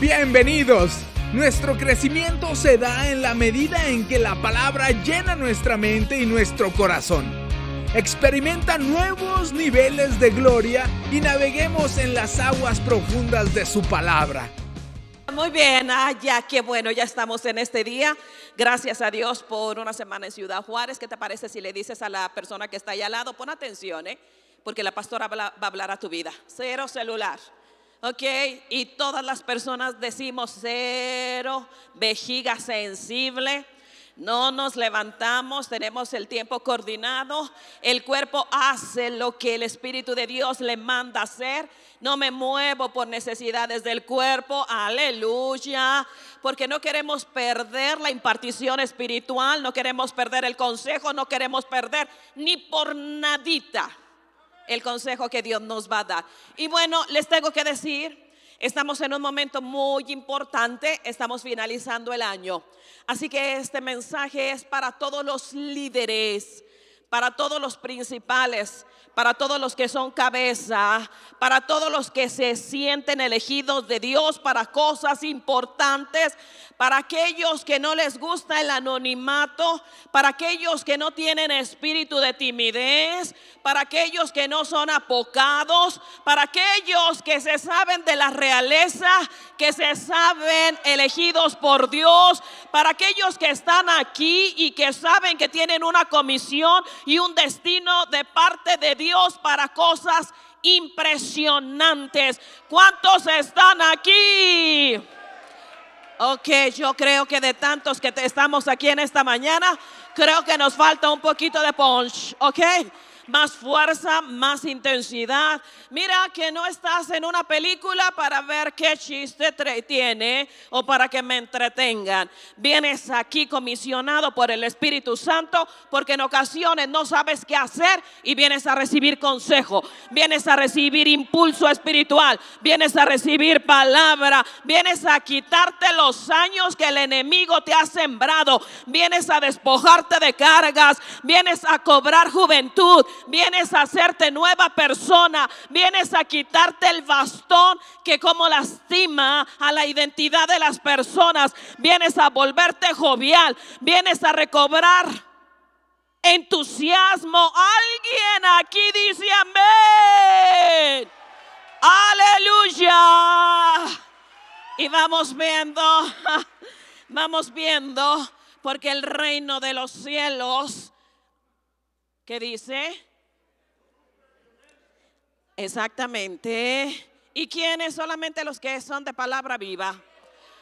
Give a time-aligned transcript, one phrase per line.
[0.00, 0.92] Bienvenidos.
[1.32, 6.24] Nuestro crecimiento se da en la medida en que la palabra llena nuestra mente y
[6.24, 7.28] nuestro corazón.
[7.96, 14.48] Experimenta nuevos niveles de gloria y naveguemos en las aguas profundas de su palabra.
[15.32, 18.16] Muy bien, ah, ya qué bueno, ya estamos en este día.
[18.56, 21.00] Gracias a Dios por una semana en Ciudad Juárez.
[21.00, 23.32] ¿Qué te parece si le dices a la persona que está ahí al lado?
[23.32, 24.16] Pon atención, ¿eh?
[24.62, 26.32] porque la pastora va a hablar a tu vida.
[26.46, 27.40] Cero celular.
[28.00, 28.22] ¿Ok?
[28.70, 33.64] Y todas las personas decimos cero, vejiga sensible.
[34.16, 37.48] No nos levantamos, tenemos el tiempo coordinado.
[37.82, 41.68] El cuerpo hace lo que el Espíritu de Dios le manda hacer.
[42.00, 44.66] No me muevo por necesidades del cuerpo.
[44.68, 46.04] Aleluya.
[46.42, 52.08] Porque no queremos perder la impartición espiritual, no queremos perder el consejo, no queremos perder
[52.34, 53.88] ni por nadita
[54.68, 56.24] el consejo que Dios nos va a dar.
[56.56, 62.22] Y bueno, les tengo que decir, estamos en un momento muy importante, estamos finalizando el
[62.22, 62.62] año.
[63.06, 66.64] Así que este mensaje es para todos los líderes,
[67.08, 68.84] para todos los principales,
[69.18, 74.38] para todos los que son cabeza, para todos los que se sienten elegidos de Dios
[74.38, 76.38] para cosas importantes,
[76.76, 82.32] para aquellos que no les gusta el anonimato, para aquellos que no tienen espíritu de
[82.32, 89.10] timidez, para aquellos que no son apocados, para aquellos que se saben de la realeza,
[89.56, 95.48] que se saben elegidos por Dios, para aquellos que están aquí y que saben que
[95.48, 99.07] tienen una comisión y un destino de parte de Dios
[99.42, 102.40] para cosas impresionantes.
[102.68, 105.00] ¿Cuántos están aquí?
[106.18, 109.78] Ok, yo creo que de tantos que estamos aquí en esta mañana,
[110.14, 112.60] creo que nos falta un poquito de punch, ok
[113.28, 115.60] más fuerza, más intensidad.
[115.90, 119.52] Mira que no estás en una película para ver qué chiste
[119.86, 122.30] tiene o para que me entretengan.
[122.56, 128.34] Vienes aquí comisionado por el Espíritu Santo porque en ocasiones no sabes qué hacer y
[128.34, 135.20] vienes a recibir consejo, vienes a recibir impulso espiritual, vienes a recibir palabra, vienes a
[135.20, 141.64] quitarte los años que el enemigo te ha sembrado, vienes a despojarte de cargas, vienes
[141.64, 148.48] a cobrar juventud, vienes a hacerte nueva persona, vienes a quitarte el bastón que como
[148.48, 155.06] lastima a la identidad de las personas, vienes a volverte jovial, vienes a recobrar
[156.22, 157.38] entusiasmo.
[157.38, 161.10] Alguien aquí dice amén.
[161.80, 162.94] Aleluya.
[164.78, 165.82] Y vamos viendo,
[167.08, 168.28] vamos viendo,
[168.62, 170.92] porque el reino de los cielos,
[172.24, 173.07] ¿qué dice?
[175.58, 177.10] Exactamente.
[177.34, 177.96] ¿Y quiénes?
[177.96, 180.00] Solamente los que son de palabra viva.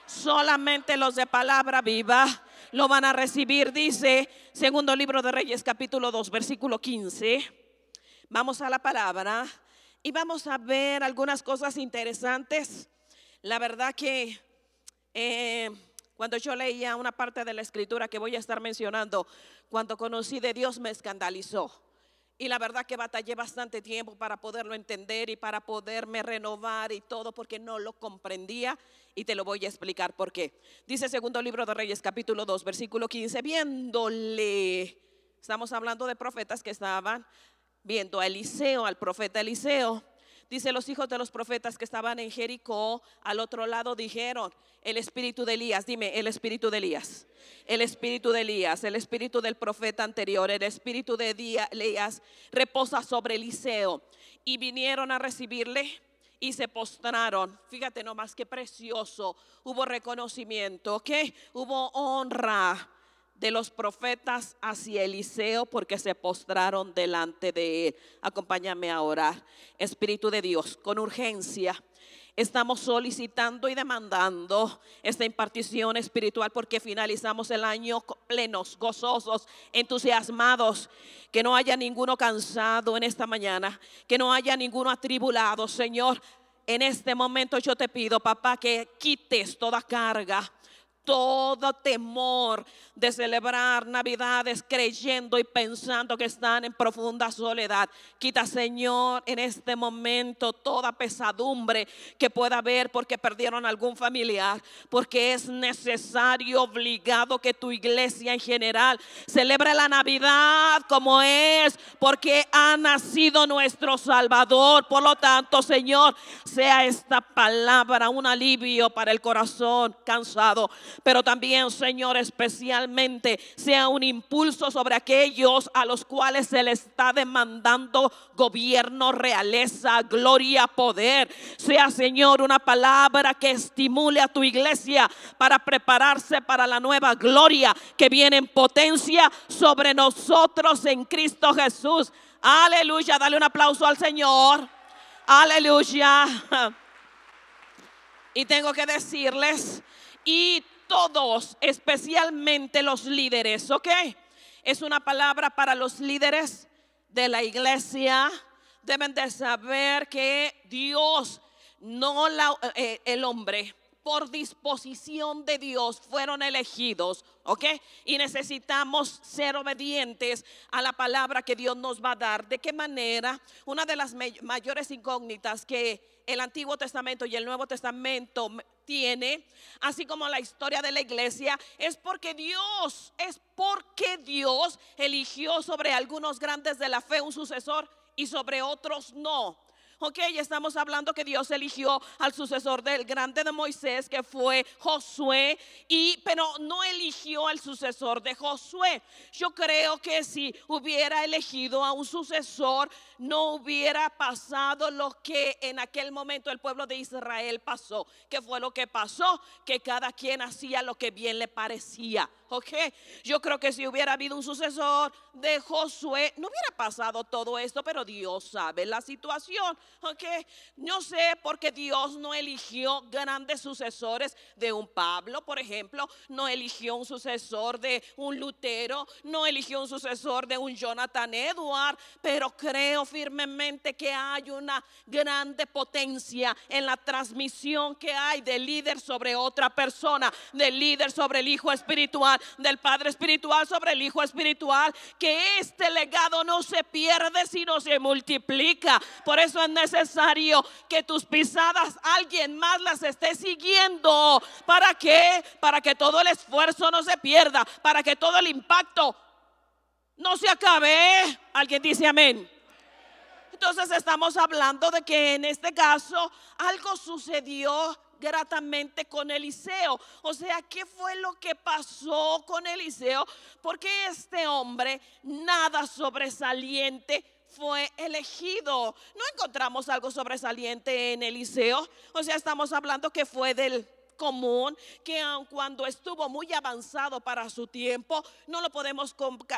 [0.06, 2.26] Solamente los de palabra viva
[2.72, 7.44] lo van a recibir, dice segundo libro de Reyes capítulo 2, versículo 15.
[8.30, 9.46] Vamos a la palabra
[10.02, 12.88] y vamos a ver algunas cosas interesantes.
[13.42, 14.40] La verdad que
[15.12, 15.70] eh,
[16.16, 19.26] cuando yo leía una parte de la escritura que voy a estar mencionando,
[19.68, 21.85] cuando conocí de Dios me escandalizó.
[22.38, 27.00] Y la verdad que batallé bastante tiempo para poderlo entender y para poderme renovar y
[27.00, 28.78] todo porque no lo comprendía
[29.14, 30.60] y te lo voy a explicar por qué.
[30.86, 34.98] Dice segundo libro de Reyes capítulo 2 versículo 15, viéndole,
[35.40, 37.26] estamos hablando de profetas que estaban
[37.82, 40.04] viendo a Eliseo, al profeta Eliseo
[40.48, 44.96] Dice, los hijos de los profetas que estaban en Jericó, al otro lado dijeron, el
[44.96, 47.26] espíritu de Elías, dime, el espíritu de Elías,
[47.66, 51.30] el espíritu de Elías, el espíritu del profeta anterior, el espíritu de
[51.70, 54.02] Elías reposa sobre Eliseo.
[54.44, 56.00] Y vinieron a recibirle
[56.38, 57.58] y se postraron.
[57.68, 59.36] Fíjate nomás qué precioso.
[59.64, 61.10] Hubo reconocimiento, ¿ok?
[61.54, 62.88] Hubo honra
[63.38, 67.96] de los profetas hacia Eliseo porque se postraron delante de él.
[68.22, 69.44] Acompáñame a orar.
[69.78, 71.82] Espíritu de Dios, con urgencia.
[72.36, 80.90] Estamos solicitando y demandando esta impartición espiritual porque finalizamos el año plenos, gozosos, entusiasmados.
[81.30, 86.20] Que no haya ninguno cansado en esta mañana, que no haya ninguno atribulado, Señor.
[86.66, 90.52] En este momento yo te pido, papá, que quites toda carga,
[91.06, 97.88] todo temor de celebrar Navidades creyendo y pensando que están en profunda soledad.
[98.18, 101.86] Quita, Señor, en este momento toda pesadumbre
[102.18, 108.40] que pueda haber porque perdieron algún familiar, porque es necesario, obligado que tu iglesia en
[108.40, 114.88] general celebre la Navidad como es, porque ha nacido nuestro Salvador.
[114.88, 120.70] Por lo tanto, Señor, sea esta palabra un alivio para el corazón cansado
[121.02, 127.12] pero también, Señor, especialmente sea un impulso sobre aquellos a los cuales se le está
[127.12, 131.28] demandando gobierno, realeza, gloria, poder.
[131.56, 137.74] Sea, Señor, una palabra que estimule a tu iglesia para prepararse para la nueva gloria
[137.96, 142.12] que viene en potencia sobre nosotros en Cristo Jesús.
[142.42, 144.68] Aleluya, dale un aplauso al Señor.
[145.26, 146.26] Aleluya.
[148.36, 149.82] Y tengo que decirles,
[150.22, 153.88] y todos, especialmente los líderes, ¿ok?
[154.62, 156.68] Es una palabra para los líderes
[157.08, 158.30] de la iglesia.
[158.82, 161.40] Deben de saber que Dios,
[161.80, 162.26] no
[162.74, 163.74] eh, el hombre,
[164.06, 167.64] por disposición de Dios fueron elegidos, ¿ok?
[168.04, 172.46] Y necesitamos ser obedientes a la palabra que Dios nos va a dar.
[172.46, 173.40] ¿De qué manera?
[173.64, 178.48] Una de las mayores incógnitas que el Antiguo Testamento y el Nuevo Testamento
[178.84, 179.44] tiene,
[179.80, 185.92] así como la historia de la iglesia, es porque Dios, es porque Dios eligió sobre
[185.92, 189.58] algunos grandes de la fe un sucesor y sobre otros no.
[189.98, 195.58] Ok, estamos hablando que Dios eligió al sucesor del grande de Moisés, que fue Josué,
[195.88, 199.00] y, pero no eligió al sucesor de Josué.
[199.32, 205.78] Yo creo que si hubiera elegido a un sucesor, no hubiera pasado lo que en
[205.78, 208.06] aquel momento el pueblo de Israel pasó.
[208.28, 209.40] ¿Qué fue lo que pasó?
[209.64, 212.28] Que cada quien hacía lo que bien le parecía.
[212.48, 212.72] Ok,
[213.24, 217.82] yo creo que si hubiera habido un sucesor de Josué, no hubiera pasado todo esto,
[217.82, 219.76] pero Dios sabe la situación.
[220.02, 220.22] Ok,
[220.76, 226.46] no sé por qué Dios no eligió grandes sucesores de un Pablo, por ejemplo, no
[226.46, 232.50] eligió un sucesor de un Lutero, no eligió un sucesor de un Jonathan Edward, pero
[232.50, 239.34] creo firmemente que hay una grande potencia en la transmisión que hay de líder sobre
[239.34, 244.94] otra persona, de líder sobre el hijo espiritual del Padre Espiritual sobre el Hijo Espiritual,
[245.18, 249.00] que este legado no se pierde, sino se multiplica.
[249.24, 254.42] Por eso es necesario que tus pisadas alguien más las esté siguiendo.
[254.64, 255.44] ¿Para qué?
[255.60, 259.16] Para que todo el esfuerzo no se pierda, para que todo el impacto
[260.16, 261.38] no se acabe.
[261.52, 262.50] Alguien dice amén.
[263.52, 269.98] Entonces estamos hablando de que en este caso algo sucedió gratamente con Eliseo.
[270.22, 273.26] O sea, ¿qué fue lo que pasó con Eliseo?
[273.62, 278.94] Porque este hombre, nada sobresaliente, fue elegido.
[279.14, 281.88] No encontramos algo sobresaliente en Eliseo.
[282.12, 287.48] O sea, estamos hablando que fue del común que aun cuando estuvo muy avanzado para
[287.50, 289.14] su tiempo, no lo podemos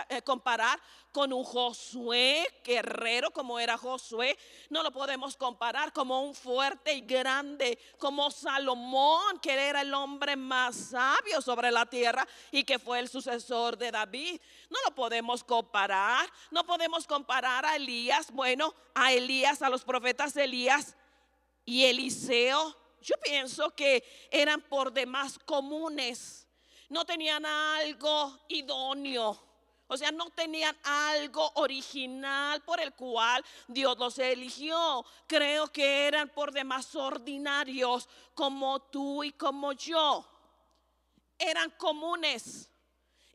[0.08, 0.80] eh, comparar
[1.12, 4.38] con un Josué guerrero como era Josué,
[4.70, 10.36] no lo podemos comparar como un fuerte y grande como Salomón, que era el hombre
[10.36, 14.40] más sabio sobre la tierra y que fue el sucesor de David.
[14.70, 20.36] No lo podemos comparar, no podemos comparar a Elías, bueno, a Elías, a los profetas
[20.36, 20.94] Elías
[21.64, 26.46] y Eliseo yo pienso que eran por demás comunes,
[26.88, 29.48] no tenían algo idóneo.
[29.90, 35.04] O sea, no tenían algo original por el cual Dios los eligió.
[35.26, 40.28] Creo que eran por demás ordinarios como tú y como yo.
[41.38, 42.70] Eran comunes.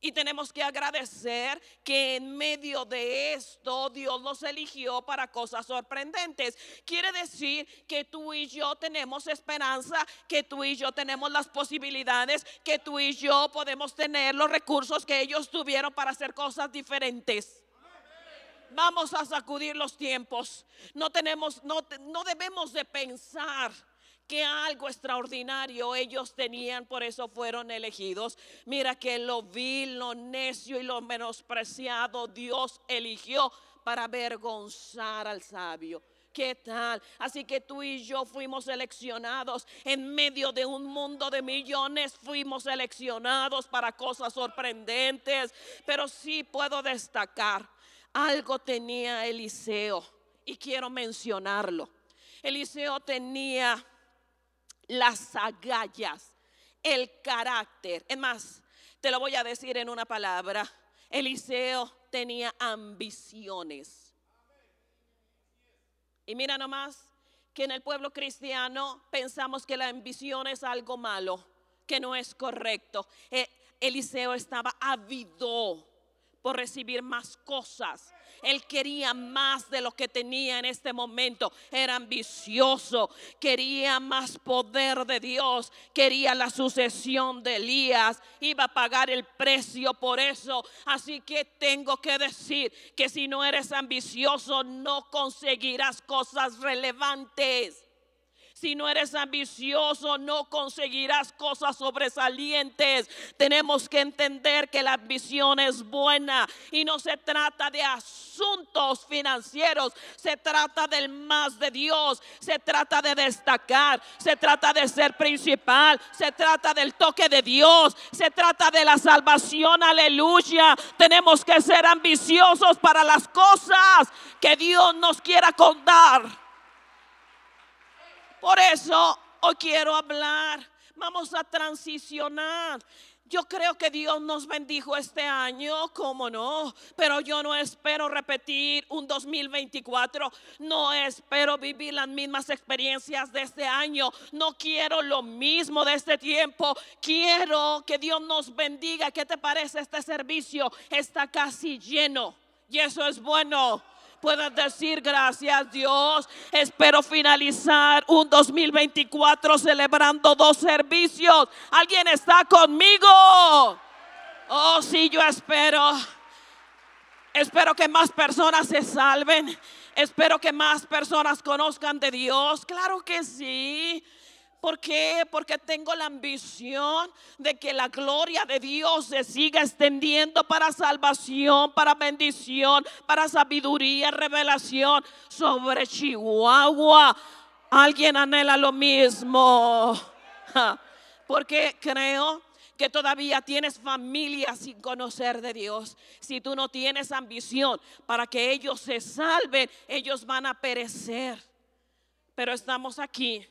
[0.06, 6.58] Y tenemos que agradecer que en medio de esto Dios los eligió para cosas sorprendentes.
[6.84, 12.46] Quiere decir que tú y yo tenemos esperanza, que tú y yo tenemos las posibilidades,
[12.66, 17.64] que tú y yo podemos tener los recursos que ellos tuvieron para hacer cosas diferentes.
[18.72, 20.66] Vamos a sacudir los tiempos.
[20.94, 23.72] No tenemos, no, no debemos de pensar
[24.28, 28.38] que algo extraordinario ellos tenían, por eso fueron elegidos.
[28.66, 33.52] Mira que lo vil, lo necio y lo menospreciado Dios eligió
[33.84, 36.02] para avergonzar al sabio.
[36.32, 37.00] ¿Qué tal?
[37.20, 42.64] Así que tú y yo fuimos seleccionados en medio de un mundo de millones, fuimos
[42.64, 45.54] seleccionados para cosas sorprendentes,
[45.86, 47.70] pero sí puedo destacar,
[48.14, 50.04] algo tenía Eliseo
[50.44, 51.88] y quiero mencionarlo.
[52.42, 53.86] Eliseo tenía
[54.88, 56.34] las agallas,
[56.82, 58.06] el carácter.
[58.08, 58.62] Es más,
[59.02, 60.70] te lo voy a decir en una palabra.
[61.10, 64.14] Eliseo tenía ambiciones.
[66.26, 67.10] Y mira nomás
[67.54, 71.46] que en el pueblo cristiano pensamos que la ambición es algo malo,
[71.86, 73.08] que no es correcto.
[73.30, 73.48] Eh,
[73.80, 75.93] Eliseo estaba ávido
[76.44, 78.14] por recibir más cosas.
[78.44, 81.52] Él quería más de lo que tenía en este momento.
[81.72, 83.10] Era ambicioso,
[83.40, 89.94] quería más poder de Dios, quería la sucesión de Elías, iba a pagar el precio
[89.94, 90.66] por eso.
[90.86, 97.83] Así que tengo que decir que si no eres ambicioso no conseguirás cosas relevantes.
[98.54, 103.10] Si no eres ambicioso, no conseguirás cosas sobresalientes.
[103.36, 109.92] Tenemos que entender que la ambición es buena y no se trata de asuntos financieros,
[110.16, 116.00] se trata del más de Dios, se trata de destacar, se trata de ser principal,
[116.12, 120.76] se trata del toque de Dios, se trata de la salvación, aleluya.
[120.96, 126.43] Tenemos que ser ambiciosos para las cosas que Dios nos quiera contar.
[128.44, 130.70] Por eso hoy quiero hablar.
[130.98, 132.78] Vamos a transicionar.
[133.24, 138.86] Yo creo que Dios nos bendijo este año, cómo no, pero yo no espero repetir
[138.90, 145.86] un 2024, no espero vivir las mismas experiencias de este año, no quiero lo mismo
[145.86, 149.10] de este tiempo, quiero que Dios nos bendiga.
[149.10, 150.70] ¿Qué te parece este servicio?
[150.90, 152.36] Está casi lleno
[152.70, 153.82] y eso es bueno
[154.24, 156.30] puedas decir gracias Dios.
[156.50, 161.50] Espero finalizar un 2024 celebrando dos servicios.
[161.72, 163.06] ¿Alguien está conmigo?
[164.48, 165.92] Oh, sí, yo espero.
[167.34, 169.60] Espero que más personas se salven.
[169.94, 172.66] Espero que más personas conozcan de Dios.
[172.66, 174.02] Claro que sí.
[174.64, 175.28] ¿Por qué?
[175.30, 181.74] Porque tengo la ambición de que la gloria de Dios se siga extendiendo para salvación,
[181.74, 187.14] para bendición, para sabiduría, revelación sobre Chihuahua.
[187.72, 190.00] Alguien anhela lo mismo.
[191.28, 192.42] Porque creo
[192.78, 195.98] que todavía tienes familia sin conocer de Dios.
[196.22, 201.38] Si tú no tienes ambición para que ellos se salven, ellos van a perecer.
[202.34, 203.46] Pero estamos aquí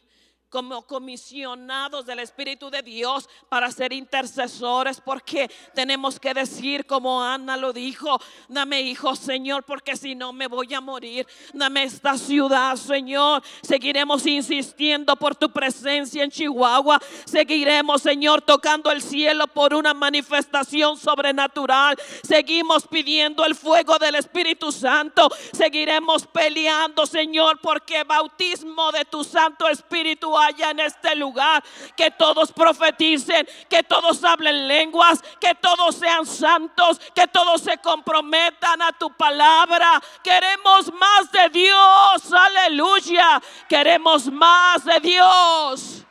[0.52, 7.56] como comisionados del Espíritu de Dios para ser intercesores, porque tenemos que decir como Ana
[7.56, 12.76] lo dijo, dame hijo Señor, porque si no me voy a morir, dame esta ciudad
[12.76, 19.94] Señor, seguiremos insistiendo por tu presencia en Chihuahua, seguiremos Señor tocando el cielo por una
[19.94, 29.06] manifestación sobrenatural, seguimos pidiendo el fuego del Espíritu Santo, seguiremos peleando Señor, porque bautismo de
[29.06, 31.62] tu Santo Espíritu haya en este lugar.
[31.96, 38.82] Que todos profeticen, que todos hablen lenguas, que todos sean santos, que todos se comprometan
[38.82, 40.00] a tu palabra.
[40.22, 43.42] Queremos más de Dios, aleluya.
[43.68, 46.04] Queremos más de Dios.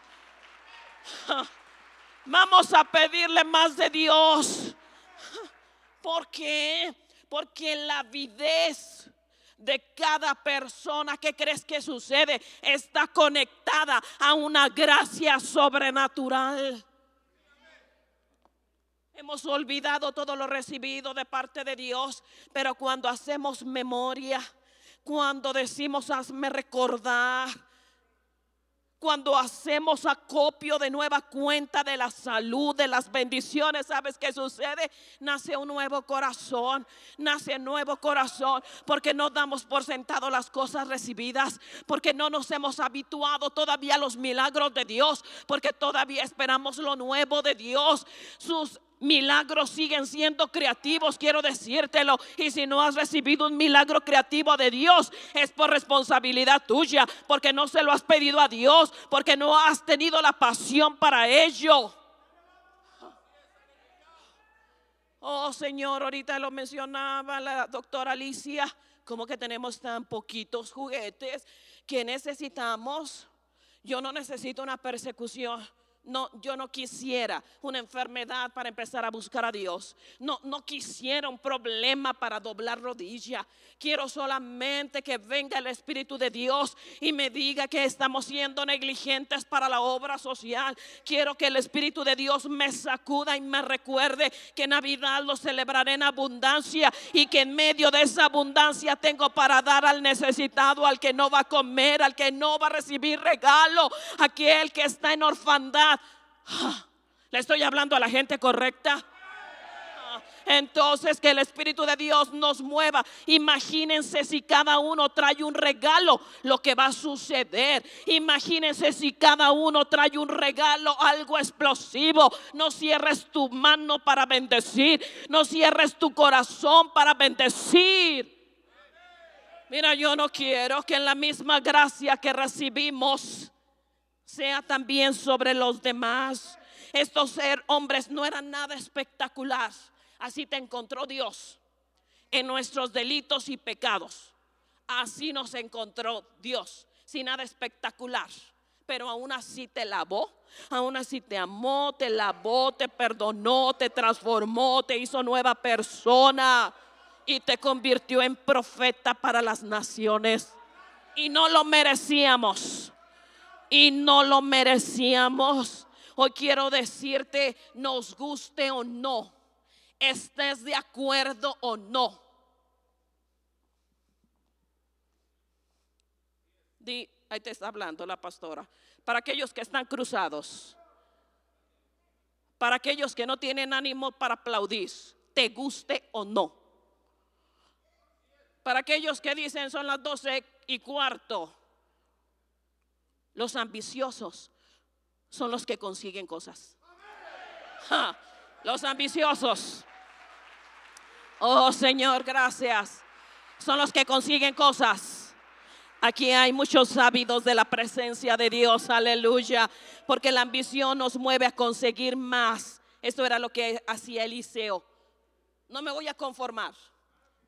[2.25, 4.75] Vamos a pedirle más de Dios.
[6.01, 6.93] ¿Por qué?
[7.29, 9.09] Porque la avidez
[9.61, 16.83] de cada persona que crees que sucede está conectada a una gracia sobrenatural.
[19.13, 24.41] Hemos olvidado todo lo recibido de parte de Dios, pero cuando hacemos memoria,
[25.03, 27.49] cuando decimos hazme recordar,
[29.01, 34.91] cuando hacemos acopio de nueva cuenta de la salud, de las bendiciones, ¿sabes qué sucede?
[35.19, 36.85] Nace un nuevo corazón,
[37.17, 42.51] nace un nuevo corazón, porque no damos por sentado las cosas recibidas, porque no nos
[42.51, 48.05] hemos habituado todavía a los milagros de Dios, porque todavía esperamos lo nuevo de Dios.
[48.37, 52.17] Sus milagros siguen siendo creativos, quiero decírtelo.
[52.37, 57.51] Y si no has recibido un milagro creativo de Dios, es por responsabilidad tuya, porque
[57.51, 61.93] no se lo has pedido a Dios, porque no has tenido la pasión para ello.
[65.19, 71.45] Oh Señor, ahorita lo mencionaba la doctora Alicia, como que tenemos tan poquitos juguetes
[71.85, 73.27] que necesitamos.
[73.83, 75.67] Yo no necesito una persecución
[76.03, 79.95] no, yo no quisiera una enfermedad para empezar a buscar a Dios.
[80.19, 83.45] No, no quisiera un problema para doblar rodilla.
[83.79, 89.45] Quiero solamente que venga el Espíritu de Dios y me diga que estamos siendo negligentes
[89.45, 90.75] para la obra social.
[91.05, 95.93] Quiero que el Espíritu de Dios me sacuda y me recuerde que Navidad lo celebraré
[95.93, 100.99] en abundancia y que en medio de esa abundancia tengo para dar al necesitado, al
[100.99, 105.13] que no va a comer, al que no va a recibir regalo, aquel que está
[105.13, 105.90] en orfandad
[107.31, 109.05] Le estoy hablando a la gente correcta.
[110.45, 113.05] Entonces que el Espíritu de Dios nos mueva.
[113.25, 117.83] Imagínense si cada uno trae un regalo, lo que va a suceder.
[118.07, 122.31] Imagínense si cada uno trae un regalo, algo explosivo.
[122.53, 125.01] No cierres tu mano para bendecir.
[125.29, 128.39] No cierres tu corazón para bendecir.
[129.69, 133.51] Mira, yo no quiero que en la misma gracia que recibimos
[134.31, 136.57] sea también sobre los demás.
[136.93, 139.71] Estos ser hombres no eran nada espectacular.
[140.19, 141.59] Así te encontró Dios
[142.31, 144.31] en nuestros delitos y pecados.
[144.87, 148.29] Así nos encontró Dios, sin nada espectacular.
[148.85, 150.31] Pero aún así te lavó,
[150.69, 156.73] aún así te amó, te lavó, te perdonó, te transformó, te hizo nueva persona
[157.25, 160.53] y te convirtió en profeta para las naciones.
[161.15, 162.80] Y no lo merecíamos.
[163.71, 165.87] Y no lo merecíamos.
[166.17, 169.33] Hoy quiero decirte, nos guste o no,
[169.97, 172.21] estés de acuerdo o no.
[176.77, 178.69] Di, ahí te está hablando la pastora.
[179.05, 180.75] Para aquellos que están cruzados,
[182.57, 184.91] para aquellos que no tienen ánimo para aplaudir,
[185.33, 186.53] te guste o no.
[188.63, 191.60] Para aquellos que dicen son las doce y cuarto,
[193.33, 194.51] los ambiciosos
[195.29, 196.77] son los que consiguen cosas.
[198.63, 199.85] los ambiciosos.
[201.39, 203.01] Oh Señor, gracias.
[203.57, 205.33] Son los que consiguen cosas.
[206.03, 209.69] Aquí hay muchos ávidos de la presencia de Dios, aleluya,
[210.07, 212.81] porque la ambición nos mueve a conseguir más.
[213.03, 214.83] Esto era lo que hacía Eliseo.
[215.67, 216.73] No me voy a conformar,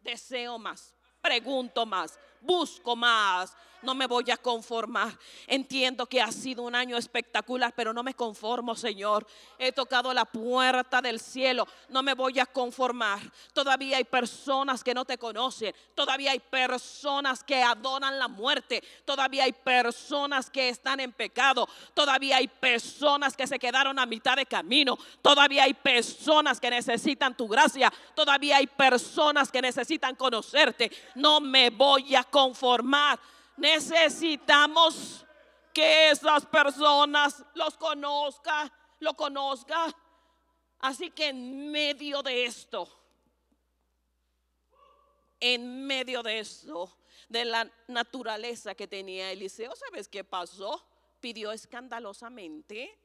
[0.01, 5.17] deseo más, pregunto más, busco más, no me voy a conformar.
[5.47, 9.27] Entiendo que ha sido un año espectacular, pero no me conformo, Señor.
[9.59, 13.19] He tocado la puerta del cielo, no me voy a conformar.
[13.53, 19.43] Todavía hay personas que no te conocen, todavía hay personas que adoran la muerte, todavía
[19.43, 24.45] hay personas que están en pecado, todavía hay personas que se quedaron a mitad de
[24.45, 30.91] camino, todavía hay personas que necesitan tu gracia, todavía hay personas que necesitan conocerte.
[31.15, 33.19] No me voy a conformar
[33.57, 35.25] necesitamos
[35.73, 39.93] que esas personas los conozca, lo conozca.
[40.79, 42.87] Así que en medio de esto,
[45.39, 46.97] en medio de eso,
[47.29, 50.85] de la naturaleza que tenía Eliseo, ¿sabes qué pasó?
[51.19, 52.99] Pidió escandalosamente.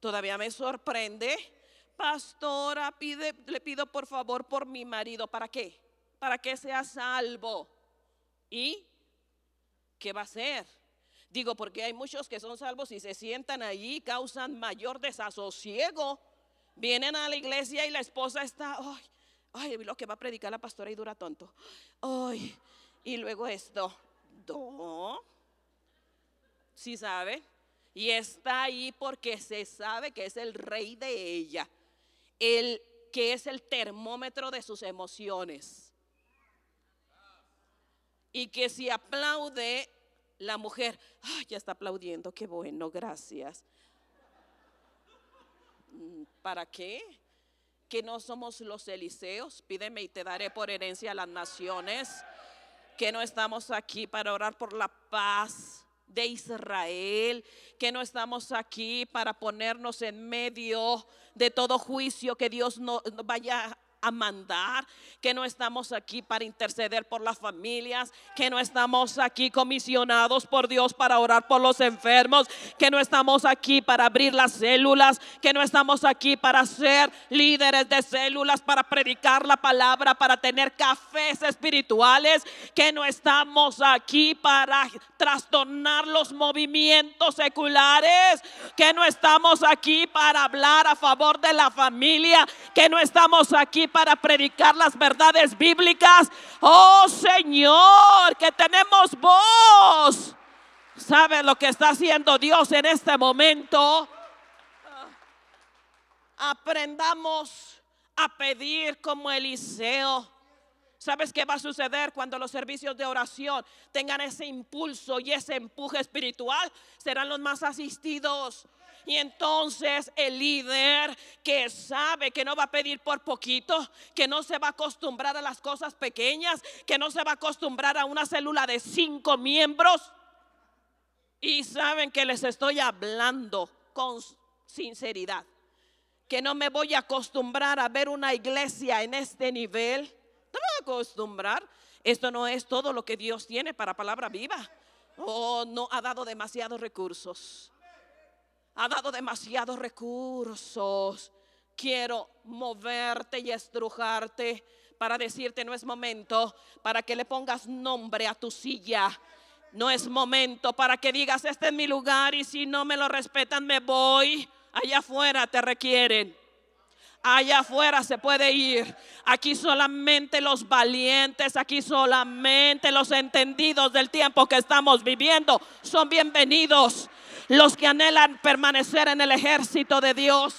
[0.00, 1.36] Todavía me sorprende.
[1.96, 5.26] Pastora, pide, le pido por favor por mi marido.
[5.26, 5.80] ¿Para qué?
[6.18, 7.77] Para que sea salvo.
[8.50, 8.86] ¿Y
[9.98, 10.66] qué va a hacer?
[11.30, 16.18] Digo, porque hay muchos que son salvos y se sientan allí, causan mayor desasosiego.
[16.74, 19.02] Vienen a la iglesia y la esposa está, ay,
[19.52, 21.52] ay, lo que va a predicar la pastora y dura tonto.
[22.00, 22.56] Ay,
[23.04, 23.94] y luego esto,
[24.46, 25.20] no,
[26.74, 27.42] ¿sí sabe?
[27.92, 31.68] Y está ahí porque se sabe que es el rey de ella,
[32.38, 32.80] el
[33.12, 35.87] que es el termómetro de sus emociones
[38.38, 39.90] y que si aplaude
[40.38, 40.96] la mujer,
[41.48, 43.64] ya está aplaudiendo, qué bueno, gracias.
[45.90, 47.02] Mm, ¿Para qué?
[47.88, 52.22] Que no somos los Eliseos, pídeme y te daré por herencia a las naciones,
[52.96, 57.44] que no estamos aquí para orar por la paz de Israel,
[57.76, 63.76] que no estamos aquí para ponernos en medio de todo juicio que Dios no vaya
[64.00, 64.86] a mandar,
[65.20, 70.68] que no estamos aquí para interceder por las familias, que no estamos aquí comisionados por
[70.68, 72.46] Dios para orar por los enfermos,
[72.78, 77.88] que no estamos aquí para abrir las células, que no estamos aquí para ser líderes
[77.88, 84.88] de células, para predicar la palabra, para tener cafés espirituales, que no estamos aquí para
[85.16, 88.40] trastornar los movimientos seculares,
[88.76, 93.87] que no estamos aquí para hablar a favor de la familia, que no estamos aquí
[93.88, 96.30] para predicar las verdades bíblicas.
[96.60, 100.34] Oh Señor, que tenemos voz.
[100.96, 104.08] ¿Sabe lo que está haciendo Dios en este momento?
[106.36, 107.80] Aprendamos
[108.16, 110.37] a pedir como Eliseo.
[111.08, 115.54] ¿Sabes qué va a suceder cuando los servicios de oración tengan ese impulso y ese
[115.54, 116.70] empuje espiritual?
[116.98, 118.68] Serán los más asistidos.
[119.06, 124.42] Y entonces el líder que sabe que no va a pedir por poquito, que no
[124.42, 128.04] se va a acostumbrar a las cosas pequeñas, que no se va a acostumbrar a
[128.04, 130.12] una célula de cinco miembros.
[131.40, 134.20] Y saben que les estoy hablando con
[134.66, 135.46] sinceridad
[136.28, 140.14] que no me voy a acostumbrar a ver una iglesia en este nivel.
[140.80, 141.62] Acostumbrar.
[142.04, 144.70] Esto no es todo lo que Dios tiene para palabra viva.
[145.18, 147.72] Oh, no, ha dado demasiados recursos.
[148.76, 151.32] Ha dado demasiados recursos.
[151.76, 154.64] Quiero moverte y estrujarte
[154.98, 159.08] para decirte no es momento para que le pongas nombre a tu silla.
[159.72, 163.08] No es momento para que digas este es mi lugar y si no me lo
[163.08, 164.48] respetan me voy.
[164.72, 166.36] Allá afuera te requieren.
[167.22, 168.94] Allá afuera se puede ir.
[169.24, 177.10] Aquí solamente los valientes, aquí solamente los entendidos del tiempo que estamos viviendo son bienvenidos.
[177.48, 180.54] Los que anhelan permanecer en el ejército de Dios.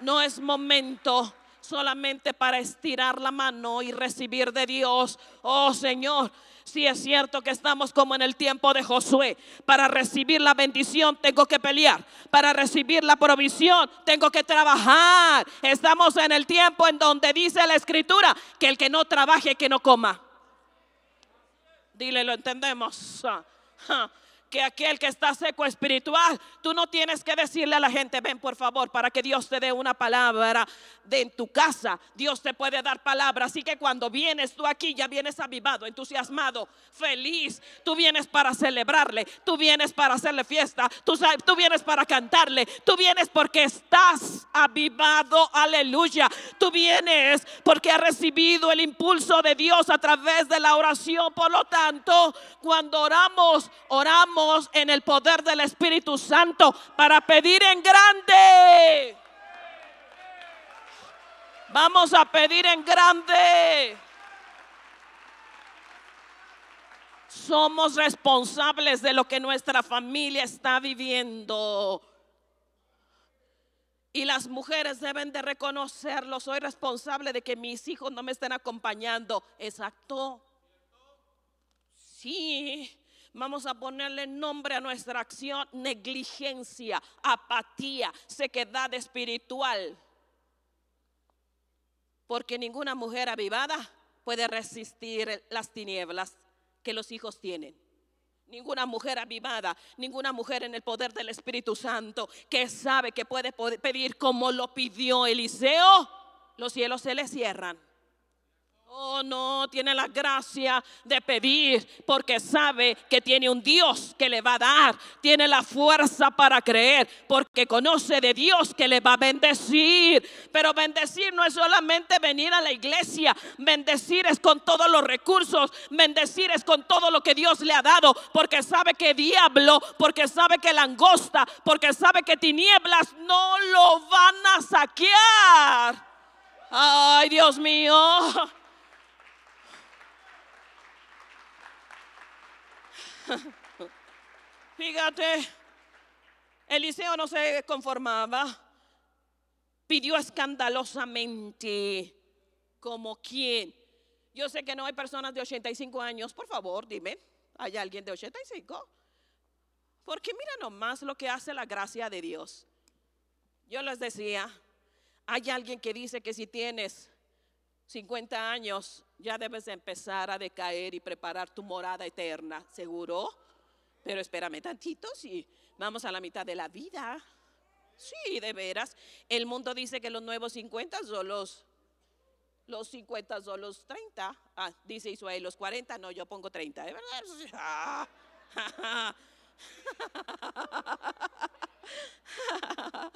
[0.00, 5.18] No es momento solamente para estirar la mano y recibir de Dios.
[5.42, 6.32] Oh Señor,
[6.68, 9.36] si es cierto que estamos como en el tiempo de Josué.
[9.64, 12.04] Para recibir la bendición tengo que pelear.
[12.30, 15.46] Para recibir la provisión tengo que trabajar.
[15.62, 19.68] Estamos en el tiempo en donde dice la escritura que el que no trabaje, que
[19.68, 20.20] no coma.
[21.94, 23.24] Dile, lo entendemos
[24.48, 28.38] que aquel que está seco espiritual, tú no tienes que decirle a la gente, ven
[28.38, 30.66] por favor, para que Dios te dé una palabra
[31.04, 31.98] de en tu casa.
[32.14, 33.46] Dios te puede dar palabra.
[33.46, 37.60] Así que cuando vienes tú aquí, ya vienes avivado, entusiasmado, feliz.
[37.84, 42.96] Tú vienes para celebrarle, tú vienes para hacerle fiesta, tú, tú vienes para cantarle, tú
[42.96, 46.28] vienes porque estás avivado, aleluya.
[46.58, 51.32] Tú vienes porque has recibido el impulso de Dios a través de la oración.
[51.34, 54.37] Por lo tanto, cuando oramos, oramos
[54.72, 59.16] en el poder del Espíritu Santo para pedir en grande.
[61.70, 63.98] Vamos a pedir en grande.
[67.28, 72.02] Somos responsables de lo que nuestra familia está viviendo.
[74.12, 76.40] Y las mujeres deben de reconocerlo.
[76.40, 79.44] Soy responsable de que mis hijos no me estén acompañando.
[79.58, 80.42] Exacto.
[81.96, 82.98] Sí,
[83.32, 89.98] Vamos a ponerle nombre a nuestra acción, negligencia, apatía, sequedad espiritual.
[92.26, 93.76] Porque ninguna mujer avivada
[94.24, 96.36] puede resistir las tinieblas
[96.82, 97.76] que los hijos tienen.
[98.46, 103.52] Ninguna mujer avivada, ninguna mujer en el poder del Espíritu Santo que sabe que puede
[103.52, 106.08] pedir como lo pidió Eliseo,
[106.56, 107.78] los cielos se le cierran.
[108.90, 114.40] Oh, no, tiene la gracia de pedir porque sabe que tiene un Dios que le
[114.40, 114.98] va a dar.
[115.20, 120.26] Tiene la fuerza para creer porque conoce de Dios que le va a bendecir.
[120.50, 123.36] Pero bendecir no es solamente venir a la iglesia.
[123.58, 125.70] Bendecir es con todos los recursos.
[125.90, 128.14] Bendecir es con todo lo que Dios le ha dado.
[128.32, 134.46] Porque sabe que diablo, porque sabe que langosta, porque sabe que tinieblas no lo van
[134.56, 136.06] a saquear.
[136.70, 137.94] Ay, Dios mío.
[144.76, 145.48] Fíjate,
[146.66, 148.46] Eliseo no se conformaba,
[149.86, 152.14] pidió escandalosamente,
[152.80, 153.74] como quien.
[154.34, 157.18] Yo sé que no hay personas de 85 años, por favor, dime,
[157.56, 158.88] ¿hay alguien de 85?
[160.04, 162.66] Porque mira nomás lo que hace la gracia de Dios.
[163.66, 164.48] Yo les decía,
[165.26, 167.10] hay alguien que dice que si tienes
[167.88, 173.30] 50 años ya debes empezar a decaer y preparar tu morada eterna, ¿seguro?
[174.04, 175.46] Pero espérame tantito, si
[175.78, 177.18] vamos a la mitad de la vida.
[177.96, 178.94] Sí, de veras.
[179.28, 181.64] El mundo dice que los nuevos 50 son los,
[182.66, 184.36] los 50 son los 30.
[184.56, 186.84] Ah, dice Israel, los 40, no, yo pongo 30.
[186.84, 187.22] ¿De verdad?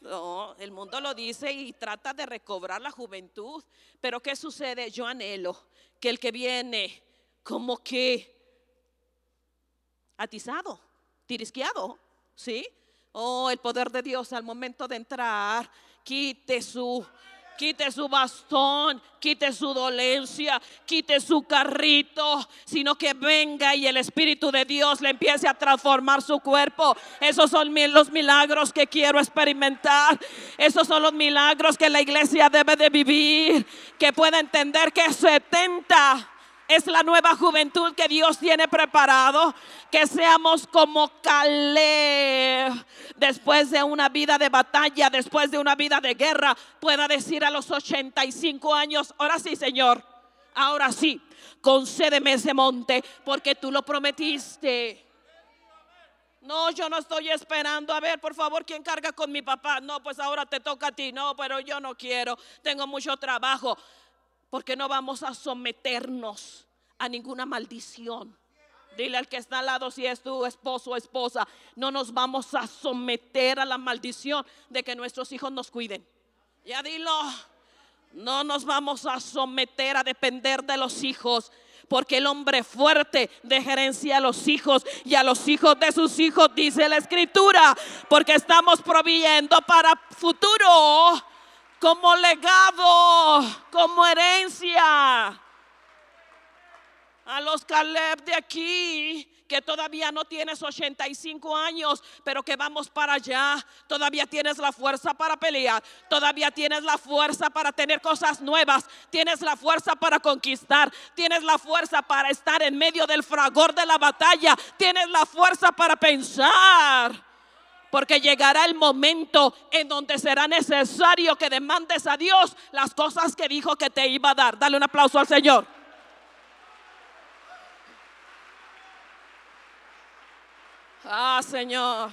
[0.00, 3.62] No, el mundo lo dice y trata de recobrar la juventud.
[4.00, 4.90] Pero ¿qué sucede?
[4.90, 5.66] Yo anhelo
[6.00, 7.02] que el que viene
[7.42, 8.34] como que
[10.16, 10.80] atizado,
[11.26, 11.98] tirisqueado,
[12.34, 12.66] ¿sí?
[13.12, 15.70] Oh, el poder de Dios al momento de entrar,
[16.02, 17.06] quite su
[17.60, 24.50] quite su bastón, quite su dolencia, quite su carrito, sino que venga y el Espíritu
[24.50, 26.96] de Dios le empiece a transformar su cuerpo.
[27.20, 30.18] Esos son los milagros que quiero experimentar.
[30.56, 33.66] Esos son los milagros que la iglesia debe de vivir,
[33.98, 36.30] que pueda entender que 70
[36.70, 39.52] es la nueva juventud que Dios tiene preparado.
[39.90, 42.72] Que seamos como Caleb.
[43.16, 47.50] Después de una vida de batalla, después de una vida de guerra, pueda decir a
[47.50, 50.02] los 85 años, ahora sí, Señor,
[50.54, 51.20] ahora sí,
[51.60, 55.10] concédeme ese monte porque tú lo prometiste.
[56.42, 57.92] No, yo no estoy esperando.
[57.92, 59.80] A ver, por favor, ¿quién carga con mi papá?
[59.80, 61.12] No, pues ahora te toca a ti.
[61.12, 62.38] No, pero yo no quiero.
[62.62, 63.76] Tengo mucho trabajo.
[64.50, 66.66] Porque no vamos a someternos
[66.98, 68.36] a ninguna maldición.
[68.96, 72.54] Dile al que está al lado si es tu esposo o esposa, no nos vamos
[72.54, 76.06] a someter a la maldición de que nuestros hijos nos cuiden.
[76.64, 77.10] Ya dilo,
[78.12, 81.52] no nos vamos a someter a depender de los hijos.
[81.88, 86.20] Porque el hombre fuerte de gerencia a los hijos y a los hijos de sus
[86.20, 87.76] hijos, dice la escritura.
[88.08, 91.20] Porque estamos proveyendo para futuro,
[91.80, 95.40] como legado, como herencia.
[97.26, 103.14] A los Caleb de aquí, que todavía no tienes 85 años, pero que vamos para
[103.14, 103.64] allá.
[103.86, 109.40] Todavía tienes la fuerza para pelear, todavía tienes la fuerza para tener cosas nuevas, tienes
[109.40, 113.96] la fuerza para conquistar, tienes la fuerza para estar en medio del fragor de la
[113.96, 117.29] batalla, tienes la fuerza para pensar.
[117.90, 123.48] Porque llegará el momento en donde será necesario que demandes a Dios las cosas que
[123.48, 124.58] dijo que te iba a dar.
[124.58, 125.66] Dale un aplauso al Señor.
[131.04, 132.10] Ah, Señor.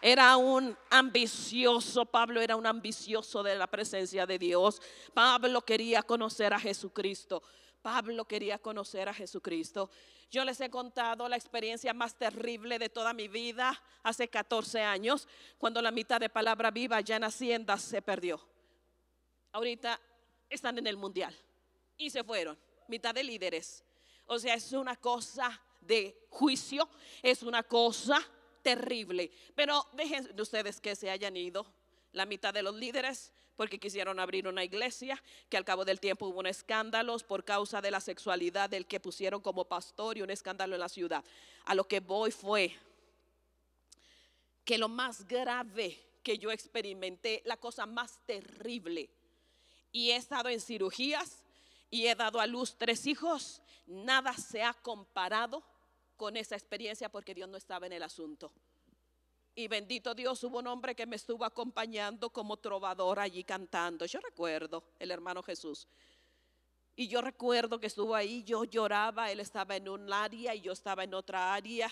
[0.00, 4.80] Era un ambicioso, Pablo era un ambicioso de la presencia de Dios.
[5.14, 7.42] Pablo quería conocer a Jesucristo.
[7.86, 9.88] Pablo quería conocer a Jesucristo.
[10.28, 15.28] Yo les he contado la experiencia más terrible de toda mi vida hace 14 años,
[15.56, 18.44] cuando la mitad de palabra viva ya en Hacienda se perdió.
[19.52, 20.00] Ahorita
[20.50, 21.32] están en el mundial
[21.96, 23.84] y se fueron, mitad de líderes.
[24.26, 26.88] O sea, es una cosa de juicio
[27.22, 28.20] es una cosa
[28.62, 29.30] terrible.
[29.54, 31.64] Pero dejen de ustedes que se hayan ido
[32.16, 36.26] la mitad de los líderes porque quisieron abrir una iglesia, que al cabo del tiempo
[36.26, 40.30] hubo un escándalo por causa de la sexualidad del que pusieron como pastor y un
[40.30, 41.24] escándalo en la ciudad.
[41.64, 42.74] A lo que voy fue
[44.64, 49.10] que lo más grave que yo experimenté, la cosa más terrible,
[49.92, 51.42] y he estado en cirugías
[51.90, 55.62] y he dado a luz tres hijos, nada se ha comparado
[56.16, 58.52] con esa experiencia porque Dios no estaba en el asunto.
[59.58, 64.04] Y bendito Dios, hubo un hombre que me estuvo acompañando como trovador allí cantando.
[64.04, 65.88] Yo recuerdo, el hermano Jesús.
[66.94, 70.72] Y yo recuerdo que estuvo ahí, yo lloraba, él estaba en un área y yo
[70.72, 71.90] estaba en otra área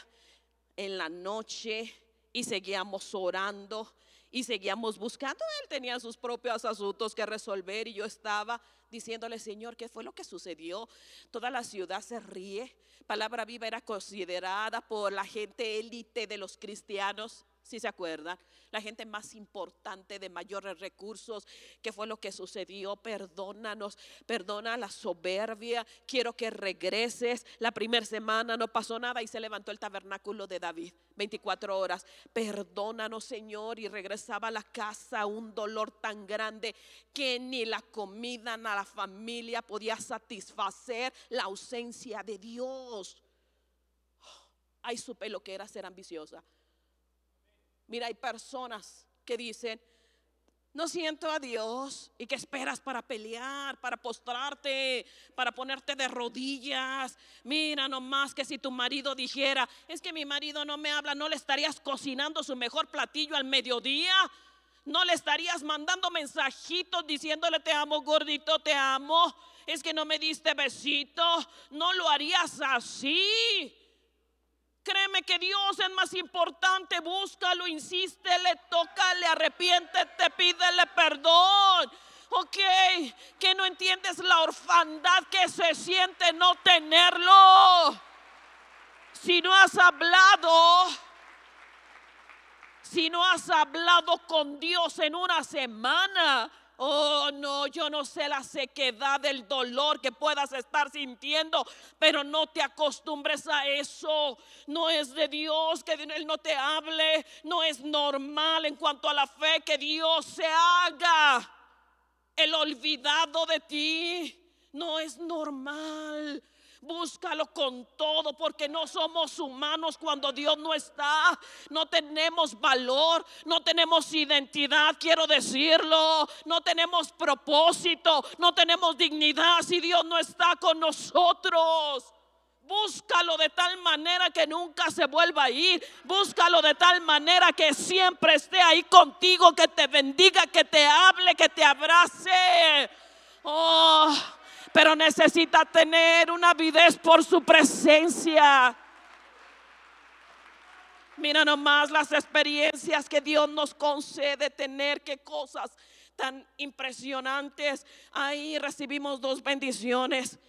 [0.77, 1.91] en la noche
[2.35, 3.91] y seguíamos orando
[4.31, 5.43] y seguíamos buscando.
[5.63, 10.13] Él tenía sus propios asuntos que resolver y yo estaba diciéndole, Señor, ¿qué fue lo
[10.13, 10.87] que sucedió?
[11.31, 12.77] Toda la ciudad se ríe.
[13.07, 18.39] Palabra viva era considerada por la gente élite de los cristianos si se acuerdan,
[18.71, 21.47] la gente más importante de mayores recursos,
[21.81, 23.97] que fue lo que sucedió, perdónanos,
[24.27, 29.71] perdona la soberbia, quiero que regreses, la primera semana no pasó nada y se levantó
[29.71, 35.91] el tabernáculo de David, 24 horas, perdónanos Señor, y regresaba a la casa un dolor
[36.01, 36.75] tan grande
[37.13, 43.17] que ni la comida ni la familia podía satisfacer la ausencia de Dios.
[44.83, 46.45] Ay, supe lo que era ser ambiciosa.
[47.87, 49.81] Mira, hay personas que dicen,
[50.75, 57.17] no siento a Dios y que esperas para pelear, para postrarte, para ponerte de rodillas.
[57.45, 61.29] Mira nomás que si tu marido dijera, es que mi marido no me habla, no
[61.29, 64.15] le estarías cocinando su mejor platillo al mediodía.
[64.85, 69.33] No le estarías mandando mensajitos diciéndole te amo gordito, te amo.
[69.67, 71.23] Es que no me diste besito.
[71.71, 73.73] No lo harías así.
[74.85, 77.01] Créeme que Dios es más importante.
[77.01, 81.91] Búscalo, insístele, tócale, arrepiéntete, pídele perdón.
[82.29, 82.59] Ok,
[83.39, 87.99] que no entiendes la orfandad que se siente no tenerlo.
[89.13, 90.89] Si no has hablado,
[92.83, 98.43] si no has hablado con Dios en una semana, Oh, no, yo no sé la
[98.43, 101.65] sequedad del dolor que puedas estar sintiendo,
[101.99, 104.37] pero no te acostumbres a eso.
[104.67, 109.15] No es de Dios que Él no te hable, no es normal en cuanto a
[109.15, 111.49] la fe que Dios se haga
[112.35, 114.41] el olvidado de ti.
[114.73, 116.43] No es normal.
[116.85, 121.39] Búscalo con todo porque no somos humanos cuando Dios no está.
[121.71, 126.29] No tenemos valor, no tenemos identidad, quiero decirlo.
[126.45, 132.05] No tenemos propósito, no tenemos dignidad si Dios no está con nosotros.
[132.67, 135.83] Búscalo de tal manera que nunca se vuelva a ir.
[136.05, 141.35] Búscalo de tal manera que siempre esté ahí contigo, que te bendiga, que te hable,
[141.35, 142.91] que te abrace.
[143.43, 144.15] Oh,
[144.75, 148.77] pero necesita tener una avidez por su presencia.
[151.17, 155.71] Mira nomás las experiencias que Dios nos concede tener, qué cosas
[156.17, 157.87] tan impresionantes.
[158.11, 160.41] Ahí recibimos dos bendiciones.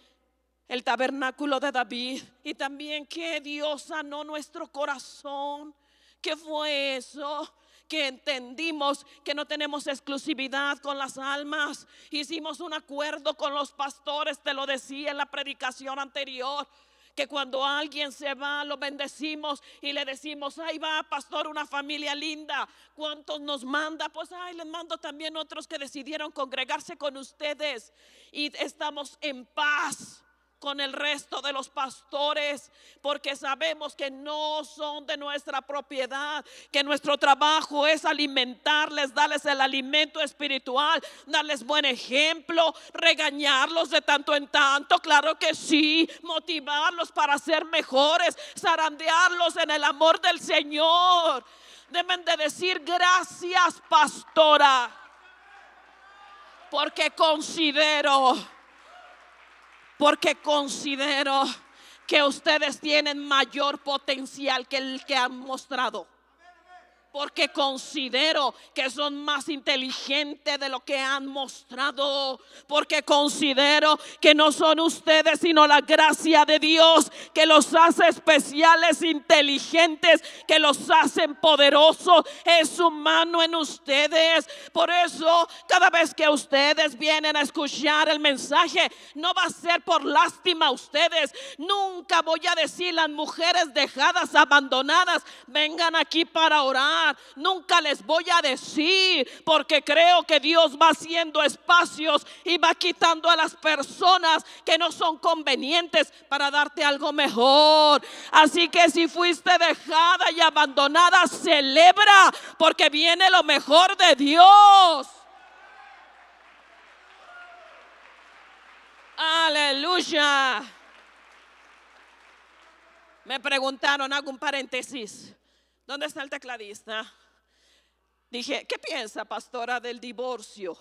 [0.66, 5.72] El tabernáculo de David y también que Dios sanó nuestro corazón.
[6.20, 7.48] ¿Qué fue eso?
[7.88, 11.86] Que entendimos que no tenemos exclusividad con las almas.
[12.10, 16.66] Hicimos un acuerdo con los pastores, te lo decía en la predicación anterior
[17.14, 22.14] que cuando alguien se va, lo bendecimos y le decimos, ahí va, pastor, una familia
[22.14, 22.68] linda.
[22.94, 24.10] ¿Cuántos nos manda?
[24.10, 27.94] Pues, ay, les mando también otros que decidieron congregarse con ustedes
[28.30, 30.25] y estamos en paz
[30.58, 36.82] con el resto de los pastores, porque sabemos que no son de nuestra propiedad, que
[36.82, 44.48] nuestro trabajo es alimentarles, darles el alimento espiritual, darles buen ejemplo, regañarlos de tanto en
[44.48, 51.44] tanto, claro que sí, motivarlos para ser mejores, zarandearlos en el amor del Señor.
[51.90, 54.90] Deben de decir gracias, pastora,
[56.70, 58.55] porque considero
[59.98, 61.44] porque considero
[62.06, 66.06] que ustedes tienen mayor potencial que el que han mostrado
[67.16, 74.52] porque considero que son más inteligentes de lo que han mostrado, porque considero que no
[74.52, 81.36] son ustedes, sino la gracia de Dios que los hace especiales, inteligentes, que los hacen
[81.36, 84.46] poderosos, es su mano en ustedes.
[84.74, 89.82] Por eso, cada vez que ustedes vienen a escuchar el mensaje, no va a ser
[89.84, 91.32] por lástima a ustedes.
[91.56, 98.24] Nunca voy a decir las mujeres dejadas, abandonadas, vengan aquí para orar nunca les voy
[98.32, 104.44] a decir, porque creo que Dios va haciendo espacios y va quitando a las personas
[104.64, 108.02] que no son convenientes para darte algo mejor.
[108.32, 115.06] Así que si fuiste dejada y abandonada, celebra, porque viene lo mejor de Dios.
[119.16, 120.62] Aleluya.
[123.24, 125.35] Me preguntaron, hago un paréntesis.
[125.86, 127.12] ¿Dónde está el tecladista?
[128.28, 130.76] Dije, ¿qué piensa, pastora, del divorcio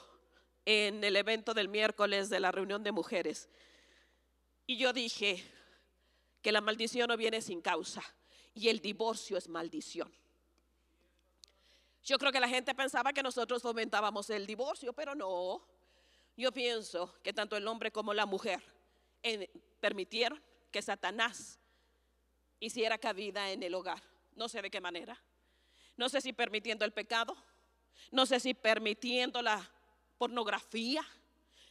[0.66, 3.48] en el evento del miércoles de la reunión de mujeres?
[4.66, 5.46] Y yo dije
[6.42, 8.02] que la maldición no viene sin causa
[8.56, 10.12] y el divorcio es maldición.
[12.04, 15.68] Yo creo que la gente pensaba que nosotros fomentábamos el divorcio, pero no.
[16.36, 18.60] Yo pienso que tanto el hombre como la mujer
[19.80, 20.42] permitieron
[20.72, 21.60] que Satanás
[22.60, 25.20] hiciera cabida en el hogar no sé de qué manera.
[25.98, 27.36] No sé si permitiendo el pecado,
[28.12, 29.70] no sé si permitiendo la
[30.18, 31.06] pornografía,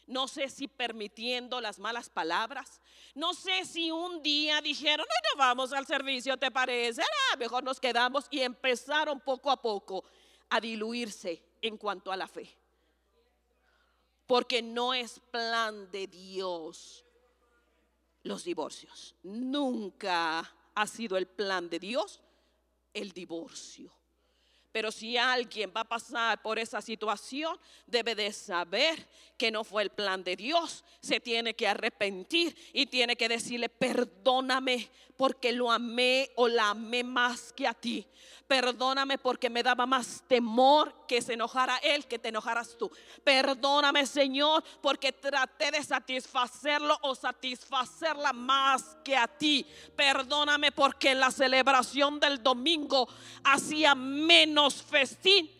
[0.06, 2.80] no sé si permitiendo las malas palabras,
[3.14, 7.02] no sé si un día dijeron, no, no vamos al servicio, ¿te parece?
[7.02, 10.04] Ah, mejor nos quedamos y empezaron poco a poco
[10.50, 12.50] a diluirse en cuanto a la fe.
[14.26, 17.04] Porque no es plan de Dios
[18.22, 19.14] los divorcios.
[19.22, 22.20] Nunca ha sido el plan de Dios
[22.94, 23.92] el divorcio.
[24.74, 27.56] Pero si alguien va a pasar por esa situación,
[27.86, 29.08] debe de saber
[29.38, 30.82] que no fue el plan de Dios.
[31.00, 37.04] Se tiene que arrepentir y tiene que decirle, perdóname porque lo amé o la amé
[37.04, 38.04] más que a ti.
[38.48, 42.90] Perdóname porque me daba más temor que se enojara él que te enojaras tú.
[43.22, 49.64] Perdóname, Señor, porque traté de satisfacerlo o satisfacerla más que a ti.
[49.96, 53.08] Perdóname porque la celebración del domingo
[53.44, 55.50] hacía menos festín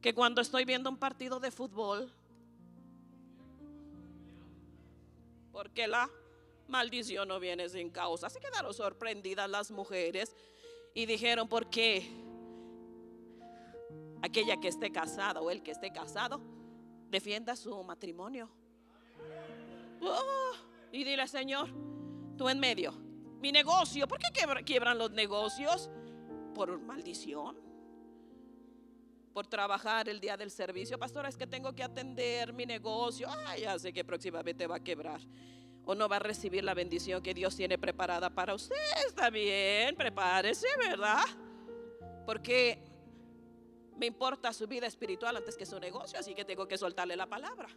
[0.00, 2.10] que cuando estoy viendo un partido de fútbol.
[5.52, 6.08] Porque la
[6.68, 8.30] maldición no viene sin causa.
[8.30, 10.34] Se quedaron sorprendidas las mujeres
[10.94, 12.10] y dijeron, ¿por qué
[14.22, 16.40] aquella que esté casada o el que esté casado
[17.08, 18.48] defienda su matrimonio?
[20.00, 20.52] Oh,
[20.92, 21.68] y dile, Señor,
[22.38, 22.92] tú en medio,
[23.40, 24.28] mi negocio, ¿por qué
[24.64, 25.90] quiebran los negocios?
[26.54, 27.56] Por maldición.
[29.32, 30.98] Por trabajar el día del servicio.
[30.98, 33.28] Pastora, es que tengo que atender mi negocio.
[33.46, 35.20] Ay, ya sé que próximamente va a quebrar
[35.84, 38.76] o no va a recibir la bendición que Dios tiene preparada para usted.
[39.06, 41.24] Está bien, prepárese, ¿verdad?
[42.26, 42.82] Porque
[43.96, 47.26] me importa su vida espiritual antes que su negocio, así que tengo que soltarle la
[47.26, 47.68] palabra.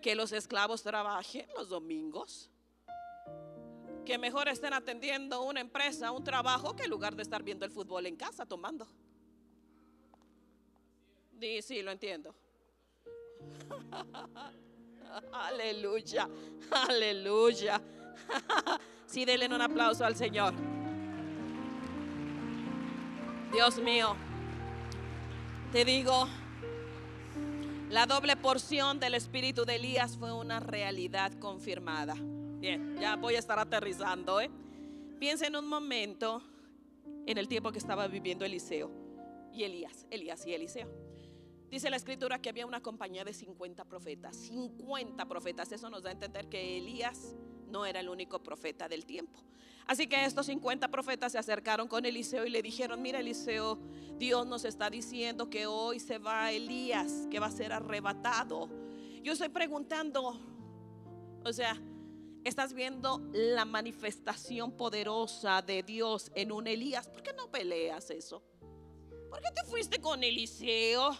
[0.00, 2.50] Que los esclavos trabajen los domingos.
[4.06, 7.72] Que mejor estén atendiendo una empresa, un trabajo, que en lugar de estar viendo el
[7.72, 8.86] fútbol en casa tomando.
[11.40, 12.34] Sí, sí, lo entiendo.
[15.32, 16.28] Aleluya,
[16.70, 17.80] aleluya.
[19.06, 20.52] Sí, denle un aplauso al Señor.
[23.52, 24.16] Dios mío,
[25.70, 26.26] te digo,
[27.88, 32.16] la doble porción del espíritu de Elías fue una realidad confirmada.
[32.58, 34.40] Bien, ya voy a estar aterrizando.
[34.40, 34.50] ¿eh?
[35.18, 36.42] Piensa en un momento
[37.26, 38.90] en el tiempo que estaba viviendo Eliseo
[39.52, 40.88] y Elías, Elías y Eliseo.
[41.70, 45.70] Dice la escritura que había una compañía de 50 profetas, 50 profetas.
[45.72, 47.34] Eso nos da a entender que Elías
[47.68, 49.38] no era el único profeta del tiempo.
[49.86, 53.78] Así que estos 50 profetas se acercaron con Eliseo y le dijeron, mira Eliseo,
[54.18, 58.70] Dios nos está diciendo que hoy se va Elías, que va a ser arrebatado.
[59.22, 60.40] Yo estoy preguntando,
[61.44, 61.80] o sea,
[62.48, 67.08] estás viendo la manifestación poderosa de Dios en un Elías.
[67.08, 68.42] ¿Por qué no peleas eso?
[69.28, 71.16] ¿Por qué te fuiste con Eliseo?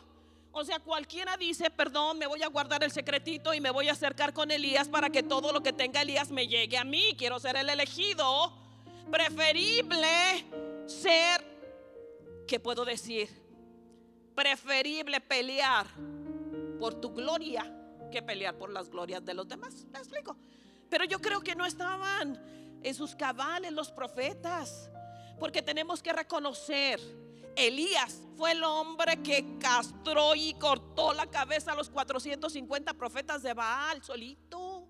[0.53, 3.93] O sea, cualquiera dice, perdón, me voy a guardar el secretito y me voy a
[3.93, 7.15] acercar con Elías para que todo lo que tenga Elías me llegue a mí.
[7.19, 8.53] Quiero ser el elegido.
[9.11, 10.47] Preferible
[10.87, 11.45] ser,
[12.47, 13.29] ¿qué puedo decir?
[14.35, 15.87] Preferible pelear
[16.79, 17.71] por tu gloria
[18.11, 19.85] que pelear por las glorias de los demás.
[19.93, 20.37] ¿Me explico?
[20.89, 22.41] Pero yo creo que no estaban
[22.83, 24.91] en sus cabales los profetas.
[25.39, 27.01] Porque tenemos que reconocer
[27.57, 33.55] Elías fue el hombre que castró y cortó la cabeza a los 450 profetas de
[33.55, 34.87] Baal solito.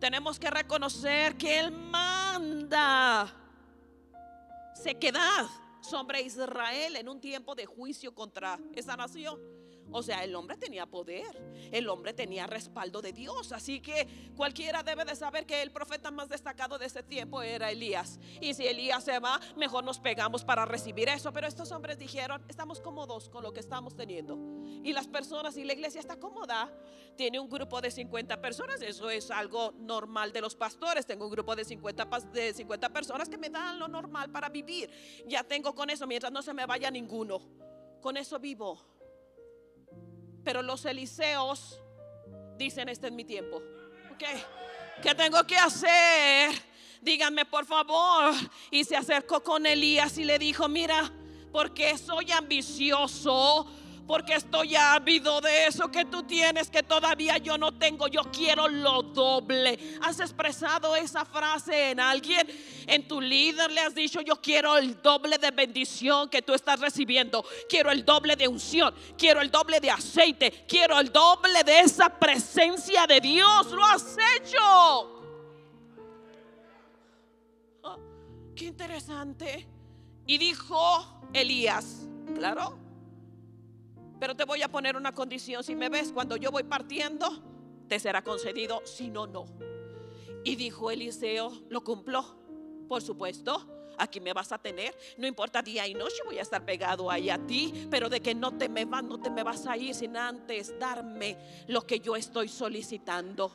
[0.00, 3.30] Tenemos que reconocer que Él manda
[4.74, 5.46] sequedad
[5.82, 9.38] sobre Israel en un tiempo de juicio contra esa nación.
[9.92, 13.52] O sea, el hombre tenía poder, el hombre tenía respaldo de Dios.
[13.52, 17.70] Así que cualquiera debe de saber que el profeta más destacado de ese tiempo era
[17.70, 18.18] Elías.
[18.40, 21.32] Y si Elías se va, mejor nos pegamos para recibir eso.
[21.32, 24.38] Pero estos hombres dijeron, estamos cómodos con lo que estamos teniendo.
[24.82, 26.72] Y las personas y la iglesia está cómoda.
[27.16, 31.04] Tiene un grupo de 50 personas, eso es algo normal de los pastores.
[31.04, 34.90] Tengo un grupo de 50, de 50 personas que me dan lo normal para vivir.
[35.26, 37.40] Ya tengo con eso, mientras no se me vaya ninguno.
[38.00, 39.01] Con eso vivo.
[40.44, 41.80] Pero los Eliseos
[42.56, 43.62] dicen, este es mi tiempo.
[45.02, 46.52] ¿Qué tengo que hacer?
[47.00, 48.32] Díganme por favor.
[48.70, 51.12] Y se acercó con Elías y le dijo, mira,
[51.52, 53.66] porque soy ambicioso
[54.12, 58.08] porque estoy ávido de eso que tú tienes que todavía yo no tengo.
[58.08, 59.78] Yo quiero lo doble.
[60.02, 62.46] ¿Has expresado esa frase en alguien?
[62.86, 66.78] En tu líder le has dicho, yo quiero el doble de bendición que tú estás
[66.78, 67.42] recibiendo.
[67.70, 68.94] Quiero el doble de unción.
[69.16, 70.66] Quiero el doble de aceite.
[70.68, 73.70] Quiero el doble de esa presencia de Dios.
[73.70, 75.22] Lo has hecho.
[77.82, 77.96] Ah,
[78.54, 79.66] qué interesante.
[80.26, 82.81] Y dijo Elías, claro,
[84.22, 85.64] pero te voy a poner una condición.
[85.64, 87.42] Si me ves cuando yo voy partiendo,
[87.88, 88.80] te será concedido.
[88.84, 89.46] Si no, no.
[90.44, 92.24] Y dijo Eliseo, lo cumplió.
[92.86, 93.66] Por supuesto,
[93.98, 94.96] aquí me vas a tener.
[95.18, 97.88] No importa día y noche, voy a estar pegado ahí a ti.
[97.90, 100.78] Pero de que no te me vas, no te me vas a ir sin antes
[100.78, 103.50] darme lo que yo estoy solicitando.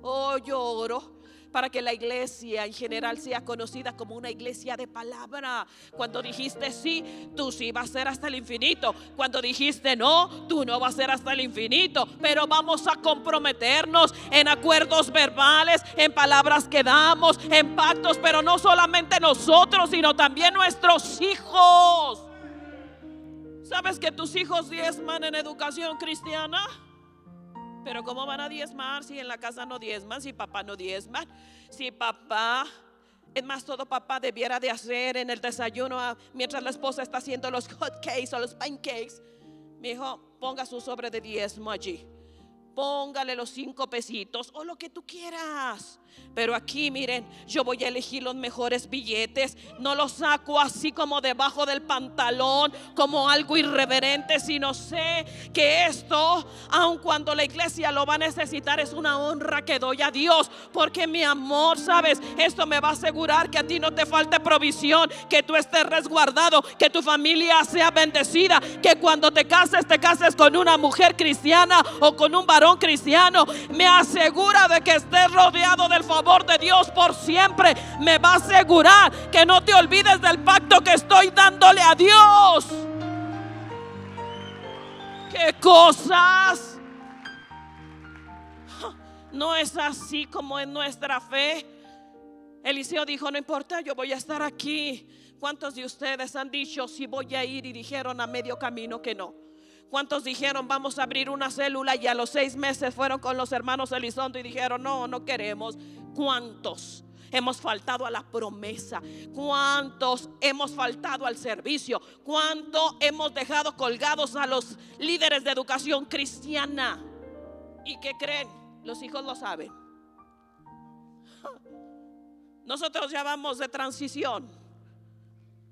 [0.00, 1.17] Oh, lloro
[1.52, 5.66] para que la iglesia en general sea conocida como una iglesia de palabra.
[5.92, 8.94] Cuando dijiste sí, tú sí vas a ser hasta el infinito.
[9.16, 12.06] Cuando dijiste no, tú no vas a ser hasta el infinito.
[12.20, 18.58] Pero vamos a comprometernos en acuerdos verbales, en palabras que damos, en pactos, pero no
[18.58, 22.24] solamente nosotros, sino también nuestros hijos.
[23.62, 26.87] ¿Sabes que tus hijos diezman en educación cristiana?
[27.84, 31.24] Pero ¿cómo van a diezmar si en la casa no diezman, si papá no diezma?
[31.70, 32.66] Si papá,
[33.34, 37.18] es más, todo papá debiera de hacer en el desayuno ah, mientras la esposa está
[37.18, 39.22] haciendo los hot cakes o los pancakes.
[39.78, 42.06] Mi hijo, ponga su sobre de diezmo allí
[42.78, 45.98] póngale los cinco pesitos o lo que tú quieras.
[46.34, 49.56] Pero aquí miren, yo voy a elegir los mejores billetes.
[49.80, 56.46] No los saco así como debajo del pantalón, como algo irreverente, sino sé que esto,
[56.70, 60.48] aun cuando la iglesia lo va a necesitar, es una honra que doy a Dios.
[60.72, 64.38] Porque mi amor, sabes, esto me va a asegurar que a ti no te falte
[64.38, 69.98] provisión, que tú estés resguardado, que tu familia sea bendecida, que cuando te cases, te
[69.98, 75.30] cases con una mujer cristiana o con un varón cristiano me asegura de que estés
[75.32, 77.74] rodeado del favor de Dios por siempre.
[78.00, 82.66] Me va a asegurar que no te olvides del pacto que estoy dándole a Dios.
[85.30, 86.78] ¿Qué cosas?
[89.30, 91.64] No es así como en nuestra fe.
[92.64, 95.06] Eliseo dijo, no importa, yo voy a estar aquí.
[95.38, 99.14] ¿Cuántos de ustedes han dicho si voy a ir y dijeron a medio camino que
[99.14, 99.47] no?
[99.90, 103.52] ¿Cuántos dijeron vamos a abrir una célula y a los seis meses fueron con los
[103.52, 105.78] hermanos Elizondo y dijeron no, no queremos?
[106.14, 107.04] ¿Cuántos?
[107.30, 109.02] hemos faltado a la promesa?
[109.34, 112.00] ¿Cuántos hemos faltado al servicio?
[112.24, 117.04] ¿Cuánto hemos dejado colgados a los líderes de educación cristiana?
[117.84, 118.48] ¿Y qué creen?
[118.84, 119.70] Los hijos lo saben.
[122.64, 124.50] Nosotros ya vamos de transición,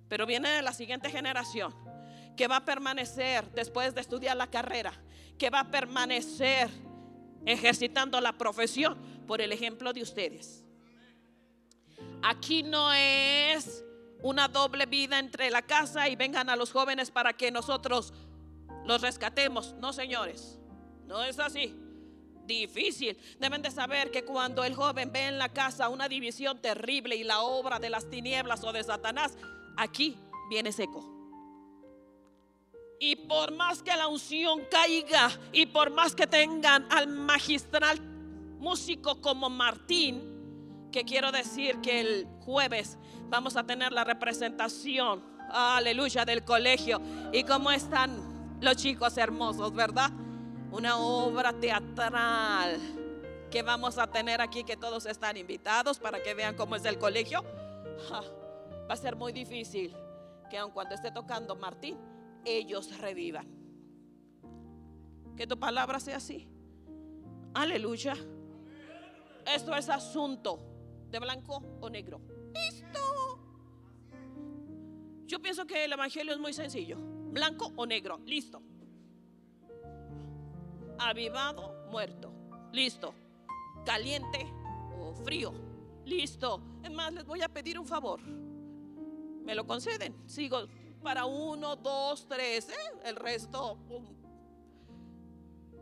[0.08, 1.85] pero viene la siguiente generación
[2.36, 4.92] que va a permanecer después de estudiar la carrera,
[5.38, 6.70] que va a permanecer
[7.46, 10.64] ejercitando la profesión por el ejemplo de ustedes.
[12.22, 13.84] Aquí no es
[14.22, 18.12] una doble vida entre la casa y vengan a los jóvenes para que nosotros
[18.84, 19.74] los rescatemos.
[19.74, 20.58] No, señores,
[21.06, 21.74] no es así.
[22.44, 23.18] Difícil.
[23.40, 27.24] Deben de saber que cuando el joven ve en la casa una división terrible y
[27.24, 29.36] la obra de las tinieblas o de Satanás,
[29.76, 30.16] aquí
[30.48, 31.15] viene seco.
[32.98, 38.00] Y por más que la unción caiga y por más que tengan al magistral
[38.58, 46.24] músico como Martín, que quiero decir que el jueves vamos a tener la representación, aleluya,
[46.24, 47.00] del colegio.
[47.32, 50.10] Y cómo están los chicos hermosos, ¿verdad?
[50.70, 52.80] Una obra teatral
[53.50, 56.98] que vamos a tener aquí, que todos están invitados para que vean cómo es el
[56.98, 57.44] colegio.
[58.12, 59.94] va a ser muy difícil
[60.50, 61.98] que aun cuando esté tocando Martín,
[62.46, 63.46] ellos revivan.
[65.36, 66.48] Que tu palabra sea así.
[67.52, 68.14] Aleluya.
[69.54, 70.58] Esto es asunto
[71.10, 72.20] de blanco o negro.
[72.54, 73.00] Listo.
[75.26, 76.96] Yo pienso que el evangelio es muy sencillo.
[76.98, 78.20] Blanco o negro.
[78.24, 78.62] Listo.
[80.98, 82.32] Avivado, muerto.
[82.72, 83.14] Listo.
[83.84, 84.46] Caliente
[84.98, 85.52] o frío.
[86.04, 86.62] Listo.
[86.82, 88.20] Es más, les voy a pedir un favor.
[88.22, 90.16] ¿Me lo conceden?
[90.26, 90.66] Sigo
[91.06, 93.00] para uno, dos, tres, ¿eh?
[93.04, 93.78] el resto,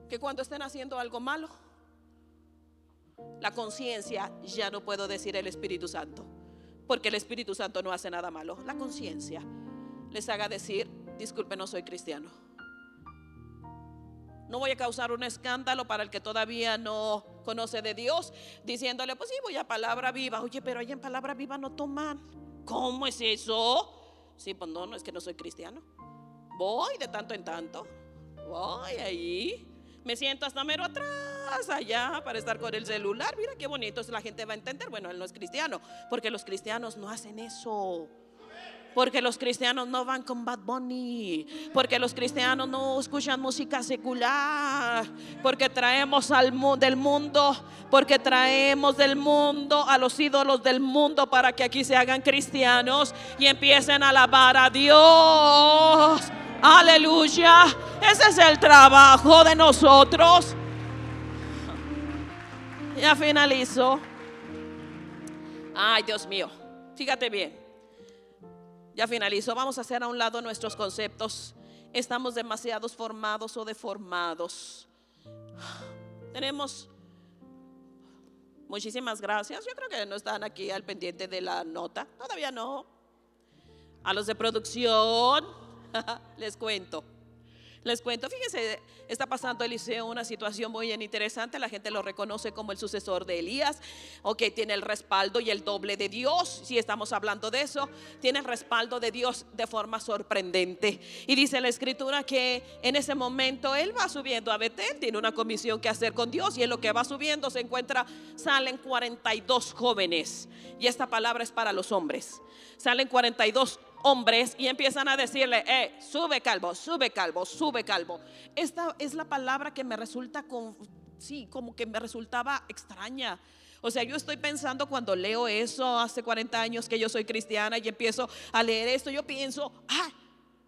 [0.07, 1.49] que cuando estén haciendo algo malo,
[3.41, 6.27] la conciencia, ya no puedo decir el Espíritu Santo,
[6.87, 8.59] porque el Espíritu Santo no hace nada malo.
[8.67, 9.41] La conciencia
[10.11, 12.29] les haga decir, disculpe, no soy cristiano.
[14.51, 19.17] No voy a causar un escándalo para el que todavía no conoce de Dios, diciéndole,
[19.17, 20.43] pues sí, voy a palabra viva.
[20.43, 22.21] Oye, pero ahí en palabra viva no toman.
[22.67, 24.04] ¿Cómo es eso?
[24.37, 25.83] Sí, pues no, no es que no soy cristiano.
[26.59, 27.87] Voy de tanto en tanto.
[28.49, 29.67] Voy ahí.
[30.05, 33.35] Me siento hasta mero atrás, allá, para estar con el celular.
[33.39, 34.91] Mira qué bonito, la gente va a entender.
[34.91, 35.81] Bueno, él no es cristiano,
[36.11, 38.09] porque los cristianos no hacen eso.
[38.95, 41.47] Porque los cristianos no van con Bad Bunny.
[41.73, 45.05] Porque los cristianos no escuchan música secular.
[45.43, 47.57] Porque traemos al del mundo.
[47.91, 53.15] Porque traemos del mundo a los ídolos del mundo para que aquí se hagan cristianos
[53.39, 56.23] y empiecen a alabar a Dios.
[56.63, 57.65] Aleluya.
[58.01, 60.55] Ese es el trabajo de nosotros.
[62.97, 64.01] Ya finalizo.
[65.75, 66.49] Ay, Dios mío.
[66.97, 67.64] Fíjate bien.
[68.95, 69.55] Ya finalizo.
[69.55, 71.55] Vamos a hacer a un lado nuestros conceptos.
[71.93, 74.89] Estamos demasiados formados o deformados.
[76.33, 76.89] Tenemos
[78.69, 79.65] muchísimas gracias.
[79.65, 82.07] Yo creo que no están aquí al pendiente de la nota.
[82.19, 82.87] Todavía no.
[84.03, 85.47] A los de producción,
[86.37, 87.05] les cuento.
[87.85, 91.59] Les cuento, fíjense, está pasando Eliseo una situación muy interesante.
[91.59, 93.79] La gente lo reconoce como el sucesor de Elías.
[94.23, 96.63] Ok, tiene el respaldo y el doble de Dios.
[96.65, 97.91] Si estamos hablando de eso,
[98.23, 100.99] tiene el respaldo de Dios de forma sorprendente.
[101.27, 105.33] Y dice la escritura que en ese momento él va subiendo a Betel, tiene una
[105.33, 106.57] comisión que hacer con Dios.
[106.57, 110.49] Y en lo que va subiendo se encuentra, salen 42 jóvenes.
[110.81, 112.41] Y esta palabra es para los hombres.
[112.79, 118.21] Salen 42 hombres y empiezan a decirle, eh, sube calvo, sube calvo, sube calvo.
[118.55, 120.77] Esta es la palabra que me resulta, con,
[121.19, 123.41] sí, como que me resultaba extraña.
[123.81, 127.79] O sea, yo estoy pensando cuando leo eso hace 40 años que yo soy cristiana
[127.79, 130.11] y empiezo a leer esto, yo pienso, ah,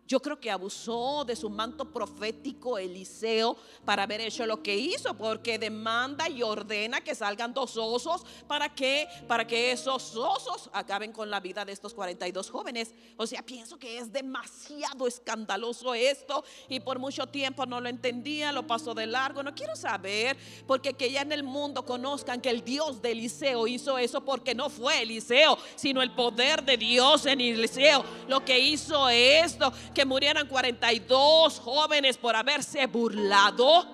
[0.06, 5.14] yo creo que abusó de su manto profético Eliseo para haber hecho lo que hizo,
[5.14, 8.22] porque demanda y ordena que salgan dos osos.
[8.46, 9.08] ¿Para qué?
[9.26, 12.94] Para que esos osos acaben con la vida de estos 42 jóvenes.
[13.16, 18.52] O sea, pienso que es demasiado escandaloso esto y por mucho tiempo no lo entendía,
[18.52, 19.42] lo pasó de largo.
[19.42, 20.36] No quiero saber,
[20.68, 24.54] porque que ya en el mundo conozcan que el Dios de Eliseo hizo eso porque
[24.54, 28.04] no fue Eliseo, sino el poder de Dios en Eliseo.
[28.28, 33.86] Lo que hizo esto que murieran 42 jóvenes por haberse burlado.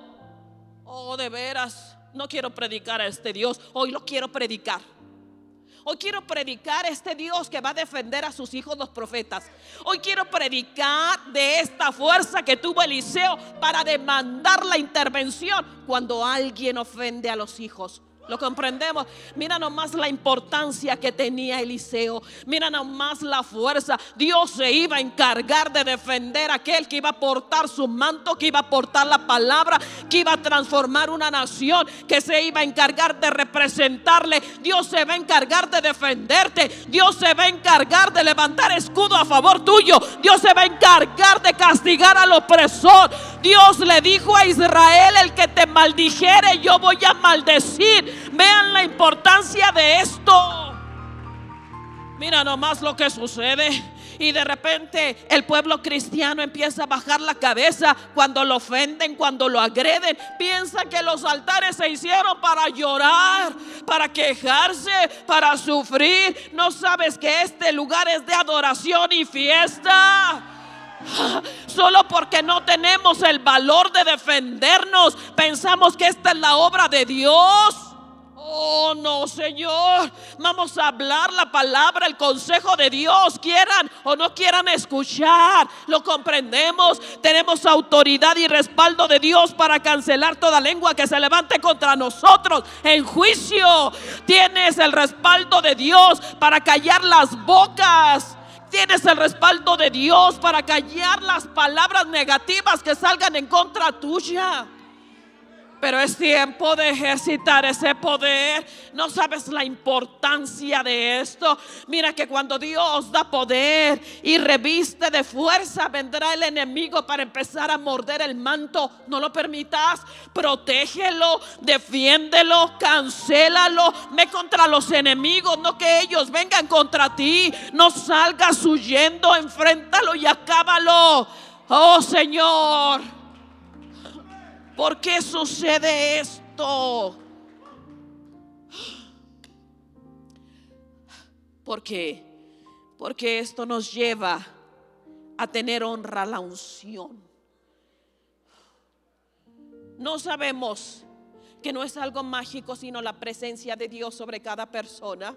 [0.85, 4.81] Oh, de veras, no quiero predicar a este Dios, hoy lo quiero predicar.
[5.85, 9.45] Hoy quiero predicar a este Dios que va a defender a sus hijos los profetas.
[9.85, 16.79] Hoy quiero predicar de esta fuerza que tuvo Eliseo para demandar la intervención cuando alguien
[16.79, 18.03] ofende a los hijos
[18.33, 19.07] Lo comprendemos.
[19.37, 22.23] Mira nomás la importancia que tenía Eliseo.
[22.47, 23.99] Mira nomás la fuerza.
[24.17, 28.35] Dios se iba a encargar de defender a aquel que iba a portar su manto,
[28.39, 29.79] que iba a portar la palabra,
[30.09, 34.41] que iba a transformar una nación, que se iba a encargar de representarle.
[34.63, 36.87] Dios se va a encargar de defenderte.
[36.89, 40.01] Dios se va a encargar de levantar escudo a favor tuyo.
[40.23, 43.11] Dios se va a encargar de castigar al opresor.
[43.43, 48.31] Dios le dijo a Israel, el que te maldijere, yo voy a maldecir.
[48.33, 50.73] Vean la importancia de esto.
[52.19, 53.69] Mira nomás lo que sucede.
[54.19, 59.49] Y de repente el pueblo cristiano empieza a bajar la cabeza cuando lo ofenden, cuando
[59.49, 60.17] lo agreden.
[60.39, 63.53] Piensa que los altares se hicieron para llorar,
[63.85, 64.93] para quejarse,
[65.27, 66.53] para sufrir.
[66.53, 70.52] No sabes que este lugar es de adoración y fiesta.
[71.67, 77.05] Solo porque no tenemos el valor de defendernos, pensamos que esta es la obra de
[77.05, 77.93] Dios.
[78.55, 80.13] Oh, no, Señor.
[80.39, 85.67] Vamos a hablar la palabra, el consejo de Dios, quieran o no quieran escuchar.
[85.87, 87.01] Lo comprendemos.
[87.23, 92.65] Tenemos autoridad y respaldo de Dios para cancelar toda lengua que se levante contra nosotros
[92.85, 93.91] en juicio.
[94.27, 98.37] Tienes el respaldo de Dios para callar las bocas
[98.73, 104.67] Tienes el respaldo de Dios para callar las palabras negativas que salgan en contra tuya.
[105.83, 108.65] Pero es tiempo de ejercitar ese poder.
[108.93, 111.59] No sabes la importancia de esto.
[111.89, 117.69] Mira que cuando Dios da poder y reviste de fuerza, vendrá el enemigo para empezar
[117.69, 118.93] a morder el manto.
[119.09, 120.03] No lo permitas.
[120.33, 123.93] Protégelo, defiéndelo, cancélalo.
[124.13, 127.53] Ve contra los enemigos, no que ellos vengan contra ti.
[127.73, 131.27] No salgas huyendo, enfréntalo y acábalo.
[131.67, 133.22] Oh Señor.
[134.77, 137.19] ¿Por qué sucede esto?
[141.65, 142.25] ¿Por qué?
[142.99, 144.45] Porque esto nos lleva
[145.37, 147.23] a tener honra a la unción.
[149.99, 151.05] No sabemos
[151.63, 155.37] que no es algo mágico, sino la presencia de Dios sobre cada persona.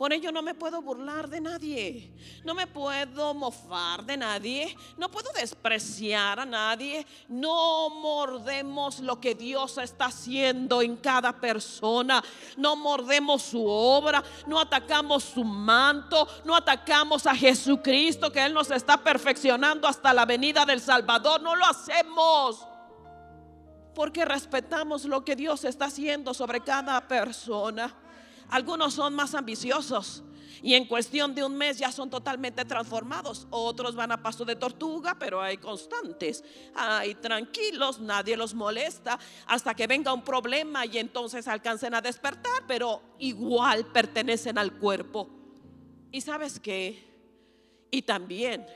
[0.00, 2.10] Por ello no me puedo burlar de nadie,
[2.42, 7.06] no me puedo mofar de nadie, no puedo despreciar a nadie.
[7.28, 12.24] No mordemos lo que Dios está haciendo en cada persona,
[12.56, 18.70] no mordemos su obra, no atacamos su manto, no atacamos a Jesucristo que Él nos
[18.70, 22.66] está perfeccionando hasta la venida del Salvador, no lo hacemos.
[23.94, 27.94] Porque respetamos lo que Dios está haciendo sobre cada persona.
[28.50, 30.24] Algunos son más ambiciosos
[30.62, 33.46] y en cuestión de un mes ya son totalmente transformados.
[33.50, 36.44] Otros van a paso de tortuga, pero hay constantes.
[36.74, 42.64] Hay tranquilos, nadie los molesta hasta que venga un problema y entonces alcancen a despertar,
[42.66, 45.28] pero igual pertenecen al cuerpo.
[46.12, 47.08] ¿Y sabes qué?
[47.90, 48.66] Y también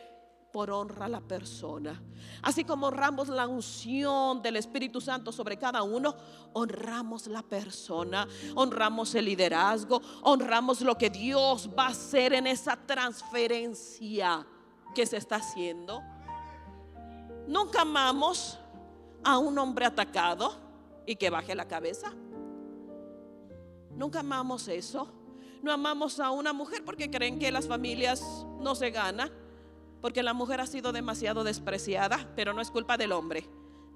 [0.55, 2.00] por honra a la persona.
[2.40, 6.14] Así como honramos la unción del Espíritu Santo sobre cada uno,
[6.52, 12.76] honramos la persona, honramos el liderazgo, honramos lo que Dios va a hacer en esa
[12.76, 14.46] transferencia
[14.94, 16.00] que se está haciendo.
[17.48, 18.57] Nunca amamos
[19.24, 20.55] a un hombre atacado
[21.05, 22.12] y que baje la cabeza.
[23.90, 25.09] Nunca amamos eso.
[25.64, 28.22] No amamos a una mujer porque creen que las familias
[28.61, 29.42] no se ganan
[30.05, 33.48] porque la mujer ha sido demasiado despreciada, pero no es culpa del hombre.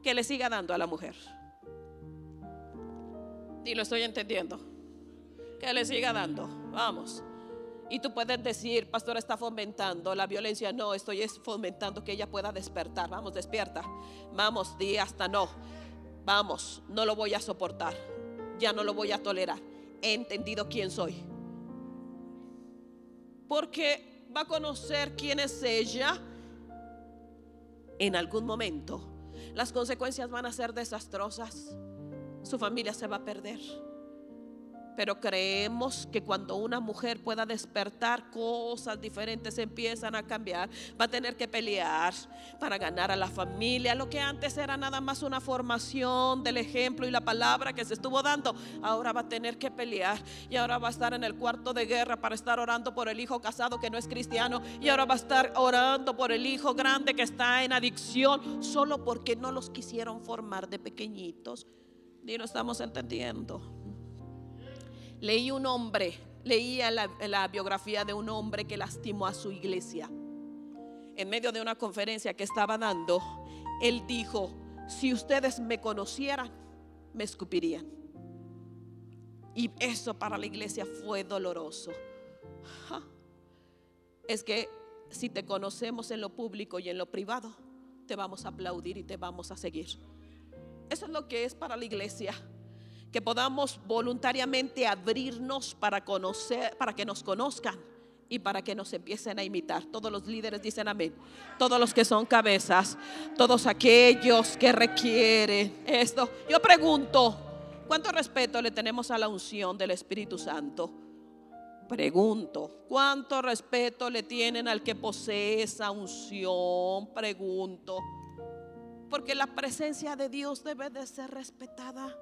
[0.02, 1.14] Que le siga dando a la mujer.
[3.66, 4.58] Y lo estoy entendiendo.
[5.60, 6.48] Que le siga dando.
[6.72, 7.22] Vamos.
[7.90, 10.72] Y tú puedes decir, pastor, está fomentando la violencia.
[10.72, 13.10] No, estoy fomentando que ella pueda despertar.
[13.10, 13.82] Vamos, despierta.
[14.32, 15.46] Vamos, di hasta no.
[16.24, 17.92] Vamos, no lo voy a soportar.
[18.58, 19.58] Ya no lo voy a tolerar.
[20.00, 21.22] He entendido quién soy.
[23.46, 26.18] Porque va a conocer quién es ella,
[27.98, 29.00] en algún momento
[29.54, 31.76] las consecuencias van a ser desastrosas.
[32.42, 33.58] Su familia se va a perder.
[34.98, 40.68] Pero creemos que cuando una mujer pueda despertar, cosas diferentes empiezan a cambiar.
[41.00, 42.12] Va a tener que pelear
[42.58, 43.94] para ganar a la familia.
[43.94, 47.94] Lo que antes era nada más una formación del ejemplo y la palabra que se
[47.94, 50.18] estuvo dando, ahora va a tener que pelear.
[50.50, 53.20] Y ahora va a estar en el cuarto de guerra para estar orando por el
[53.20, 54.60] hijo casado que no es cristiano.
[54.80, 59.04] Y ahora va a estar orando por el hijo grande que está en adicción, solo
[59.04, 61.68] porque no los quisieron formar de pequeñitos.
[62.26, 63.77] Y no estamos entendiendo.
[65.20, 66.14] Leí un hombre,
[66.44, 70.10] leía la, biografía de un hombre que lastimó a su iglesia.
[71.16, 73.20] En medio de una conferencia que estaba dando,
[73.82, 74.50] él dijo,
[74.86, 76.50] si ustedes me conocieran,
[77.12, 77.86] me escupirían.
[79.54, 81.90] Y eso para la iglesia fue doloroso.
[84.28, 84.68] Es que
[85.10, 87.56] si te conocemos en lo público y en lo privado,
[88.06, 89.98] te vamos a aplaudir y te vamos a seguir.
[90.90, 92.32] Eso es lo que es para la iglesia.
[93.12, 97.78] Que podamos voluntariamente abrirnos para conocer, para que nos conozcan
[98.28, 99.84] y para que nos empiecen a imitar.
[99.86, 101.14] Todos los líderes dicen amén.
[101.58, 102.98] Todos los que son cabezas,
[103.36, 106.28] todos aquellos que requieren esto.
[106.50, 107.48] Yo pregunto,
[107.88, 110.90] ¿Cuánto respeto le tenemos a la unción del Espíritu Santo?
[111.88, 117.14] Pregunto, ¿cuánto respeto le tienen al que posee esa unción?
[117.14, 117.98] Pregunto.
[119.08, 122.14] Porque la presencia de Dios debe de ser respetada.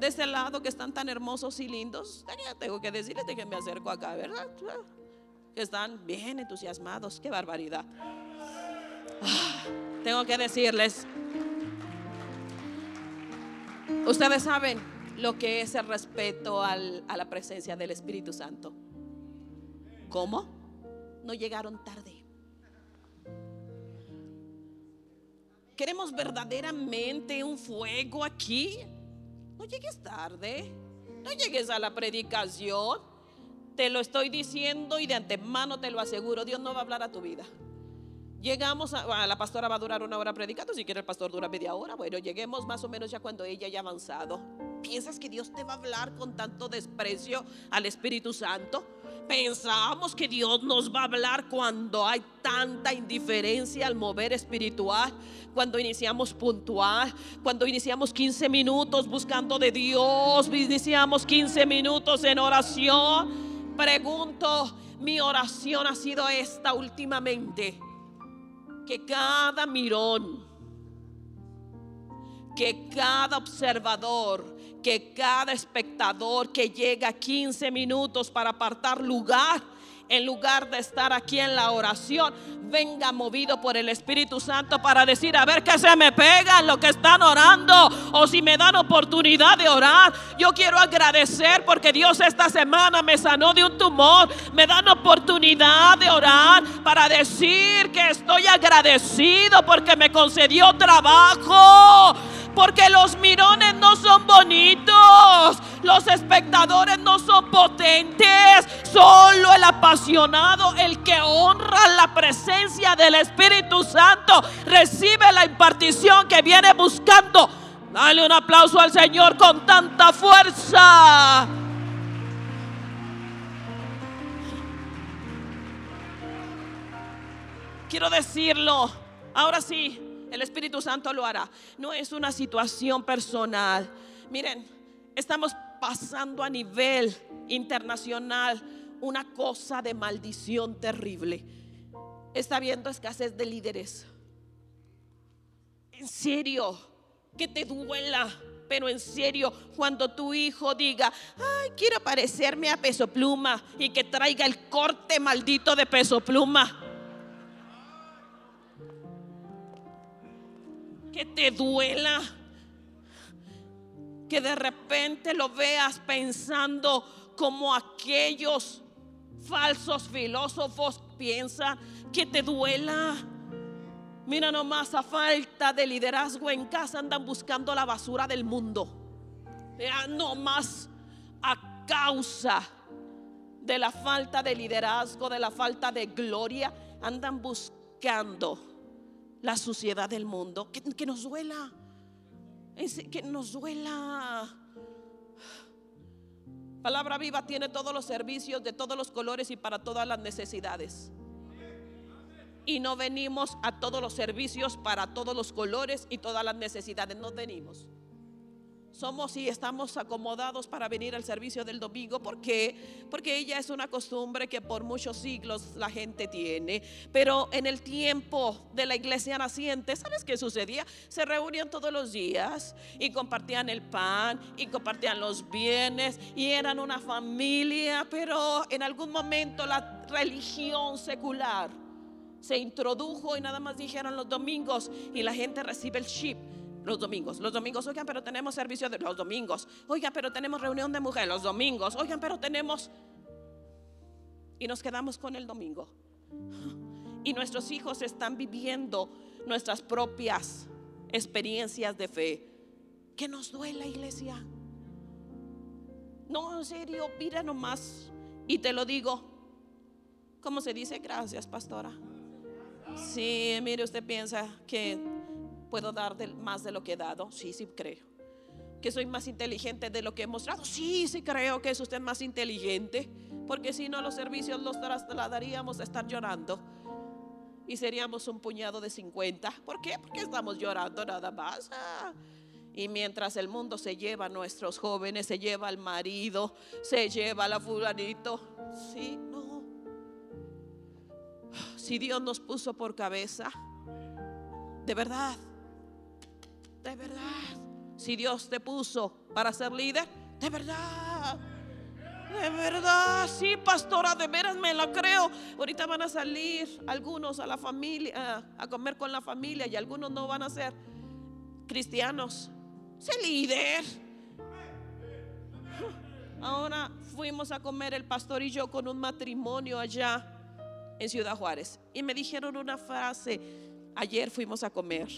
[0.00, 2.24] De ese lado que están tan hermosos y lindos,
[2.58, 4.48] tengo que decirles de que me acerco acá, ¿verdad?
[5.54, 7.84] Están bien entusiasmados, qué barbaridad.
[9.22, 9.64] Ah,
[10.02, 11.06] tengo que decirles,
[14.06, 14.80] Ustedes saben
[15.18, 18.72] lo que es el respeto a la presencia del Espíritu Santo.
[20.08, 20.48] ¿Cómo?
[21.24, 22.24] No llegaron tarde.
[25.76, 28.78] Queremos verdaderamente un fuego aquí.
[29.60, 30.72] No llegues tarde.
[31.22, 32.98] No llegues a la predicación.
[33.76, 36.46] Te lo estoy diciendo y de antemano te lo aseguro.
[36.46, 37.44] Dios no va a hablar a tu vida.
[38.40, 41.46] Llegamos a, la pastora va a durar una hora predicando, si quiere el pastor dura
[41.46, 41.94] media hora.
[41.94, 44.40] Bueno, lleguemos más o menos ya cuando ella haya avanzado.
[44.80, 48.82] ¿Piensas que Dios te va a hablar con tanto desprecio al Espíritu Santo?
[49.28, 55.12] Pensamos que Dios nos va a hablar cuando hay tanta indiferencia al mover espiritual,
[55.54, 63.74] cuando iniciamos puntual, cuando iniciamos 15 minutos buscando de Dios, iniciamos 15 minutos en oración.
[63.76, 67.78] Pregunto, mi oración ha sido esta últimamente
[68.86, 70.44] que cada mirón,
[72.56, 79.62] que cada observador, que cada espectador que llega 15 minutos para apartar lugar
[80.10, 85.06] en lugar de estar aquí en la oración, venga movido por el Espíritu Santo para
[85.06, 88.74] decir, a ver qué se me pega lo que están orando o si me dan
[88.74, 90.12] oportunidad de orar.
[90.36, 95.96] Yo quiero agradecer porque Dios esta semana me sanó de un tumor, me dan oportunidad
[95.96, 102.16] de orar para decir que estoy agradecido porque me concedió trabajo
[102.54, 111.02] porque los mirones no son bonitos, los espectadores no son potentes, solo el apasionado, el
[111.02, 117.48] que honra la presencia del Espíritu Santo, recibe la impartición que viene buscando.
[117.92, 121.46] Dale un aplauso al Señor con tanta fuerza.
[127.88, 128.88] Quiero decirlo,
[129.34, 131.50] ahora sí, el Espíritu Santo lo hará.
[131.78, 133.90] No es una situación personal.
[134.30, 134.66] Miren,
[135.14, 137.14] estamos pasando a nivel
[137.48, 138.62] internacional
[139.00, 141.44] una cosa de maldición terrible.
[142.34, 144.06] Está habiendo escasez de líderes.
[145.92, 146.78] En serio,
[147.36, 148.30] que te duela.
[148.68, 154.04] Pero en serio, cuando tu hijo diga, ay, quiero parecerme a peso pluma y que
[154.04, 156.89] traiga el corte maldito de peso pluma
[161.12, 162.20] que te duela,
[164.28, 168.82] que de repente lo veas pensando como aquellos
[169.40, 171.78] falsos filósofos piensan,
[172.12, 173.16] que te duela.
[174.26, 178.88] Mira nomás, a falta de liderazgo en casa andan buscando la basura del mundo.
[179.78, 180.88] Ya nomás
[181.42, 182.62] a causa
[183.62, 188.69] de la falta de liderazgo, de la falta de gloria, andan buscando
[189.42, 191.72] la suciedad del mundo, que, nos duela,
[193.10, 194.56] que nos duela.
[196.82, 201.12] Palabra viva tiene todos los servicios de todos los colores y para todas las necesidades.
[202.66, 207.16] Y no venimos a todos los servicios para todos los colores y todas las necesidades,
[207.16, 207.86] no venimos
[209.00, 213.88] somos y estamos acomodados para venir al servicio del domingo porque porque ella es una
[213.88, 219.38] costumbre que por muchos siglos la gente tiene, pero en el tiempo de la iglesia
[219.38, 220.86] naciente, ¿sabes qué sucedía?
[221.08, 226.78] Se reunían todos los días y compartían el pan y compartían los bienes y eran
[226.78, 231.70] una familia, pero en algún momento la religión secular
[232.40, 236.36] se introdujo y nada más dijeron los domingos y la gente recibe el chip
[236.84, 237.40] los domingos.
[237.40, 239.68] Los domingos, oigan, pero tenemos servicio de los domingos.
[239.88, 241.96] Oigan, pero tenemos reunión de mujeres los domingos.
[241.96, 242.90] Oigan, pero tenemos...
[244.58, 245.88] Y nos quedamos con el domingo.
[247.24, 249.10] Y nuestros hijos están viviendo
[249.46, 250.66] nuestras propias
[251.08, 252.46] experiencias de fe.
[253.16, 254.44] Que nos duela, iglesia.
[256.28, 258.10] No, en serio, mira nomás.
[258.46, 259.28] Y te lo digo.
[260.40, 260.98] ¿Cómo se dice?
[260.98, 261.92] Gracias, pastora.
[262.96, 264.98] Sí, mire, usted piensa que
[265.70, 267.30] puedo dar más de lo que he dado.
[267.30, 268.04] Sí, sí, creo.
[268.82, 270.64] Que soy más inteligente de lo que he mostrado.
[270.64, 273.08] Sí, sí, creo que es usted más inteligente.
[273.46, 276.58] Porque si no, los servicios los trasladaríamos a estar llorando.
[277.66, 279.52] Y seríamos un puñado de 50.
[279.64, 279.98] ¿Por qué?
[279.98, 281.70] Porque estamos llorando nada más.
[281.72, 282.12] Ah.
[282.74, 287.44] Y mientras el mundo se lleva a nuestros jóvenes, se lleva al marido, se lleva
[287.44, 288.40] a la fulanito.
[288.92, 289.62] Sí, no.
[291.76, 293.50] Si Dios nos puso por cabeza,
[294.86, 295.36] de verdad,
[296.82, 297.96] de verdad.
[297.96, 300.06] Si Dios te puso para ser líder,
[300.38, 301.38] de verdad.
[302.30, 305.30] De verdad, sí, pastora, de veras me la creo.
[305.58, 310.10] Ahorita van a salir algunos a la familia, a comer con la familia y algunos
[310.10, 310.72] no van a ser
[311.66, 312.50] cristianos.
[312.98, 313.84] Sé líder.
[316.40, 320.24] Ahora fuimos a comer el pastor y yo con un matrimonio allá
[320.98, 321.80] en Ciudad Juárez.
[321.92, 323.40] Y me dijeron una frase.
[323.96, 325.08] Ayer fuimos a comer.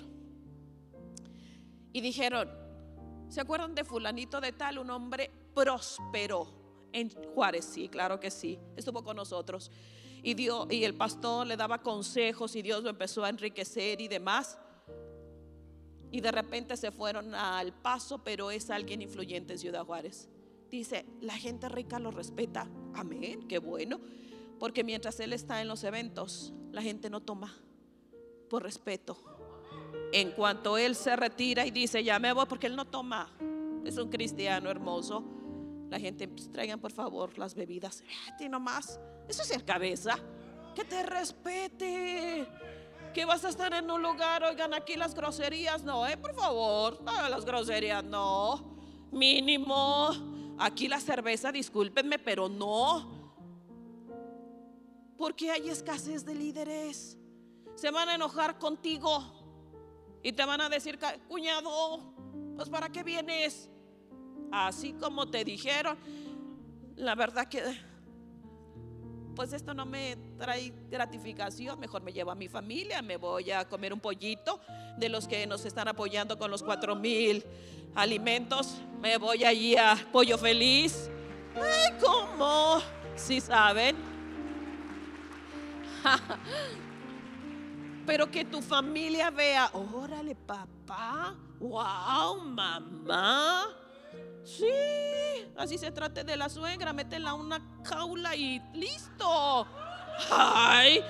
[1.93, 2.49] Y dijeron,
[3.28, 4.78] ¿se acuerdan de fulanito de tal?
[4.78, 7.64] Un hombre próspero en Juárez.
[7.64, 8.59] Sí, claro que sí.
[8.76, 9.70] Estuvo con nosotros.
[10.22, 14.09] Y, Dios, y el pastor le daba consejos y Dios lo empezó a enriquecer y
[14.09, 14.59] demás
[16.12, 20.28] y de repente se fueron al paso, pero es alguien influyente en Ciudad Juárez.
[20.70, 22.68] Dice, la gente rica lo respeta.
[22.95, 23.99] Amén, qué bueno.
[24.59, 27.57] Porque mientras él está en los eventos, la gente no toma
[28.51, 29.16] por respeto.
[30.12, 33.30] En cuanto él se retira y dice, ya me voy, porque él no toma.
[33.84, 35.24] Es un cristiano hermoso.
[35.88, 38.04] La gente, pues, traigan por favor las bebidas.
[38.38, 39.00] ti nomás.
[39.28, 40.18] Eso es el cabeza.
[40.74, 42.46] Que te respete
[43.12, 46.98] que vas a estar en un lugar, oigan, aquí las groserías no, eh, por favor,
[47.04, 48.74] las groserías no,
[49.10, 50.08] mínimo,
[50.58, 53.34] aquí la cerveza, discúlpenme, pero no,
[55.18, 57.18] porque hay escasez de líderes,
[57.74, 59.41] se van a enojar contigo
[60.22, 60.98] y te van a decir,
[61.28, 62.14] cuñado,
[62.56, 63.68] pues para qué vienes,
[64.50, 65.96] así como te dijeron,
[66.96, 67.62] la verdad que
[69.34, 73.66] pues esto no me trae gratificación, mejor me llevo a mi familia, me voy a
[73.66, 74.60] comer un pollito
[74.98, 77.42] de los que nos están apoyando con los cuatro mil
[77.94, 81.10] alimentos, me voy allí a Pollo Feliz.
[81.54, 82.80] Ay, ¿cómo?
[83.16, 83.96] Si saben.
[88.07, 93.68] Pero que tu familia vea, órale papá, wow, mamá
[94.44, 94.66] Sí,
[95.57, 99.66] así se trate de la suegra, métela una caula y listo.
[100.30, 101.00] Ay,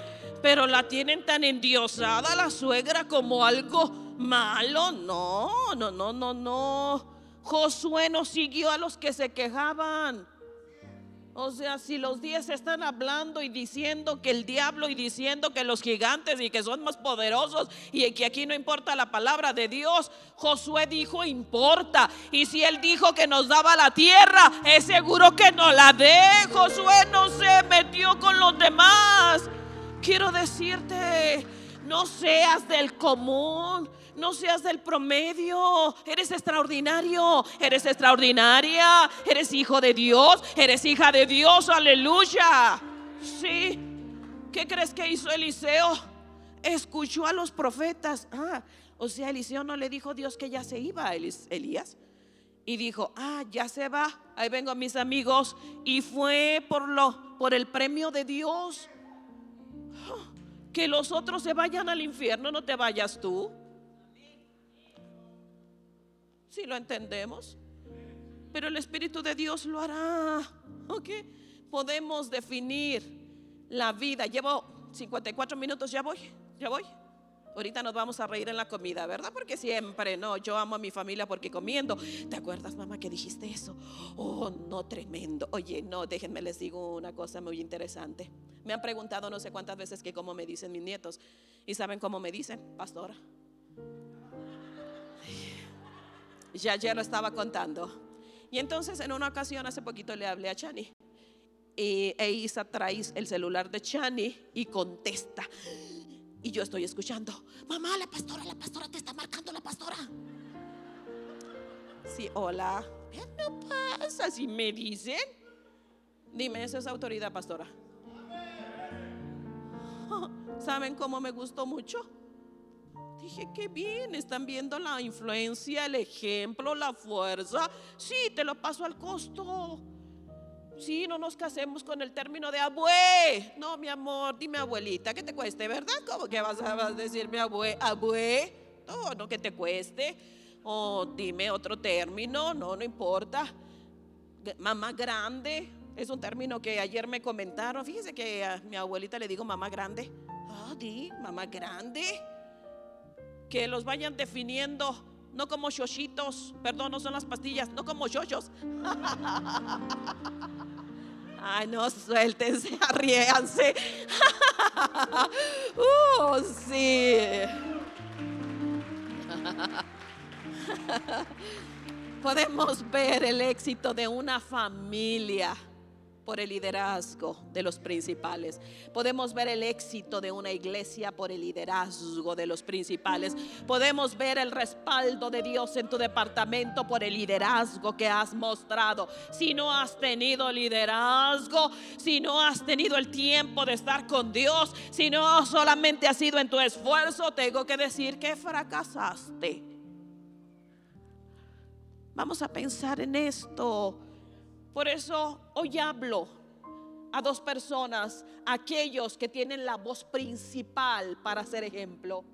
[0.43, 3.89] pero la tienen tan endiosada la suegra como algo
[4.19, 4.93] malo.
[4.93, 7.07] No, no, no, no, no.
[7.43, 10.29] Josué no siguió a los que se quejaban.
[11.35, 15.65] O sea, si los diez están hablando y diciendo que el diablo y diciendo que
[15.65, 19.67] los gigantes y que son más poderosos y que aquí no importa la palabra de
[19.67, 22.11] Dios, Josué dijo importa.
[22.31, 26.21] Y si él dijo que nos daba la tierra, es seguro que no la dé.
[26.53, 29.49] Josué no se metió con los demás.
[30.03, 31.47] Quiero decirte,
[31.87, 33.89] no seas del común.
[34.17, 35.95] No seas del promedio.
[36.05, 37.45] Eres extraordinario.
[37.59, 39.11] Eres extraordinaria.
[39.25, 40.43] Eres hijo de Dios.
[40.57, 41.69] Eres hija de Dios.
[41.69, 42.81] Aleluya.
[43.23, 43.79] Sí.
[44.53, 45.99] ¿Qué crees que hizo Eliseo?
[46.63, 48.29] Escuchó a los profetas.
[48.31, 48.63] Ah,
[48.99, 51.97] o sea, Eliseo no le dijo Dios que ya se iba, a Elías.
[52.65, 54.21] Y dijo, ah, ya se va.
[54.37, 55.57] Ahí vengo mis amigos.
[55.85, 58.89] Y fue por lo, por el premio de Dios.
[60.73, 63.51] Que los otros se vayan al infierno, no te vayas tú.
[66.53, 67.57] Si lo entendemos.
[68.53, 70.43] Pero el Espíritu de Dios lo hará.
[70.89, 71.09] ¿Ok?
[71.71, 73.03] Podemos definir
[73.71, 74.27] la vida.
[74.27, 76.19] Llevo 54 minutos, ya voy,
[76.59, 76.83] ya voy.
[77.57, 79.33] Ahorita nos vamos a reír en la comida, ¿verdad?
[79.33, 81.97] Porque siempre, no, yo amo a mi familia porque comiendo.
[82.29, 83.75] ¿Te acuerdas, mamá, que dijiste eso?
[84.17, 85.49] Oh, no, tremendo.
[85.53, 88.31] Oye, no, déjenme les digo una cosa muy interesante.
[88.63, 91.19] Me han preguntado no sé cuántas veces que cómo me dicen mis nietos.
[91.65, 92.61] ¿Y saben cómo me dicen?
[92.77, 93.17] Pastora.
[96.55, 97.91] Ya ya lo estaba contando.
[98.51, 100.93] Y entonces en una ocasión hace poquito le hablé a Chani.
[101.75, 105.49] Y e trae el celular de Chani y contesta.
[106.43, 107.33] Y yo estoy escuchando,
[107.69, 109.97] mamá, la pastora, la pastora te está marcando la pastora.
[112.05, 112.85] Sí, hola.
[113.11, 115.21] ¿Qué no pasa si me dicen?
[116.33, 117.67] Dime, eso es autoridad, pastora.
[120.59, 122.07] ¿Saben cómo me gustó mucho?
[123.23, 127.71] Dije, qué bien, están viendo la influencia, el ejemplo, la fuerza.
[127.97, 129.79] Sí, te lo paso al costo.
[130.77, 133.55] Sí, no nos casemos con el término de abue.
[133.59, 135.95] No, mi amor, dime abuelita, que te cueste, ¿verdad?
[136.05, 137.79] ¿Cómo que vas a, decirme abue?
[137.81, 138.53] Abue.
[138.89, 140.17] No, no que te cueste.
[140.65, 143.55] O dime otro término, no, no importa.
[144.59, 147.85] Mamá grande, es un término que ayer me comentaron.
[147.85, 150.11] Fíjese que a mi abuelita le digo mamá grande.
[150.51, 152.32] Ah, di, mamá grande.
[153.53, 154.97] Que los vayan definiendo,
[155.35, 158.51] no como shoshitos, perdón, no son las pastillas, no como shoshos.
[161.39, 163.75] Ay, no, suéltense, arriéganse.
[165.77, 167.19] uh, sí.
[172.23, 175.55] Podemos ver el éxito de una familia
[176.25, 178.61] por el liderazgo de los principales.
[178.93, 183.37] Podemos ver el éxito de una iglesia por el liderazgo de los principales.
[183.67, 189.09] Podemos ver el respaldo de Dios en tu departamento por el liderazgo que has mostrado.
[189.31, 194.75] Si no has tenido liderazgo, si no has tenido el tiempo de estar con Dios,
[194.91, 199.63] si no solamente has sido en tu esfuerzo, tengo que decir que fracasaste.
[202.15, 203.99] Vamos a pensar en esto.
[204.73, 206.29] Por eso hoy hablo
[207.13, 212.25] a dos personas, aquellos que tienen la voz principal para ser ejemplo.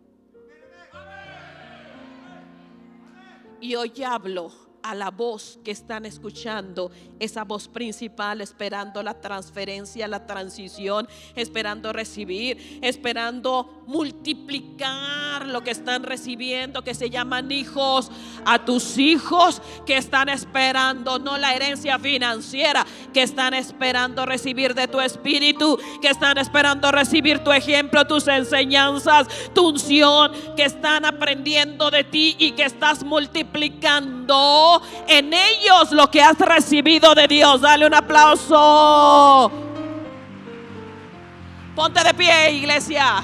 [3.60, 10.08] Y hoy hablo a la voz que están escuchando, esa voz principal, esperando la transferencia,
[10.08, 18.10] la transición, esperando recibir, esperando multiplicar lo que están recibiendo, que se llaman hijos,
[18.44, 24.88] a tus hijos que están esperando, no la herencia financiera, que están esperando recibir de
[24.88, 31.90] tu espíritu, que están esperando recibir tu ejemplo, tus enseñanzas, tu unción, que están aprendiendo
[31.90, 34.67] de ti y que estás multiplicando
[35.06, 37.60] en ellos lo que has recibido de Dios.
[37.60, 39.50] Dale un aplauso.
[41.74, 43.22] Ponte de pie, iglesia.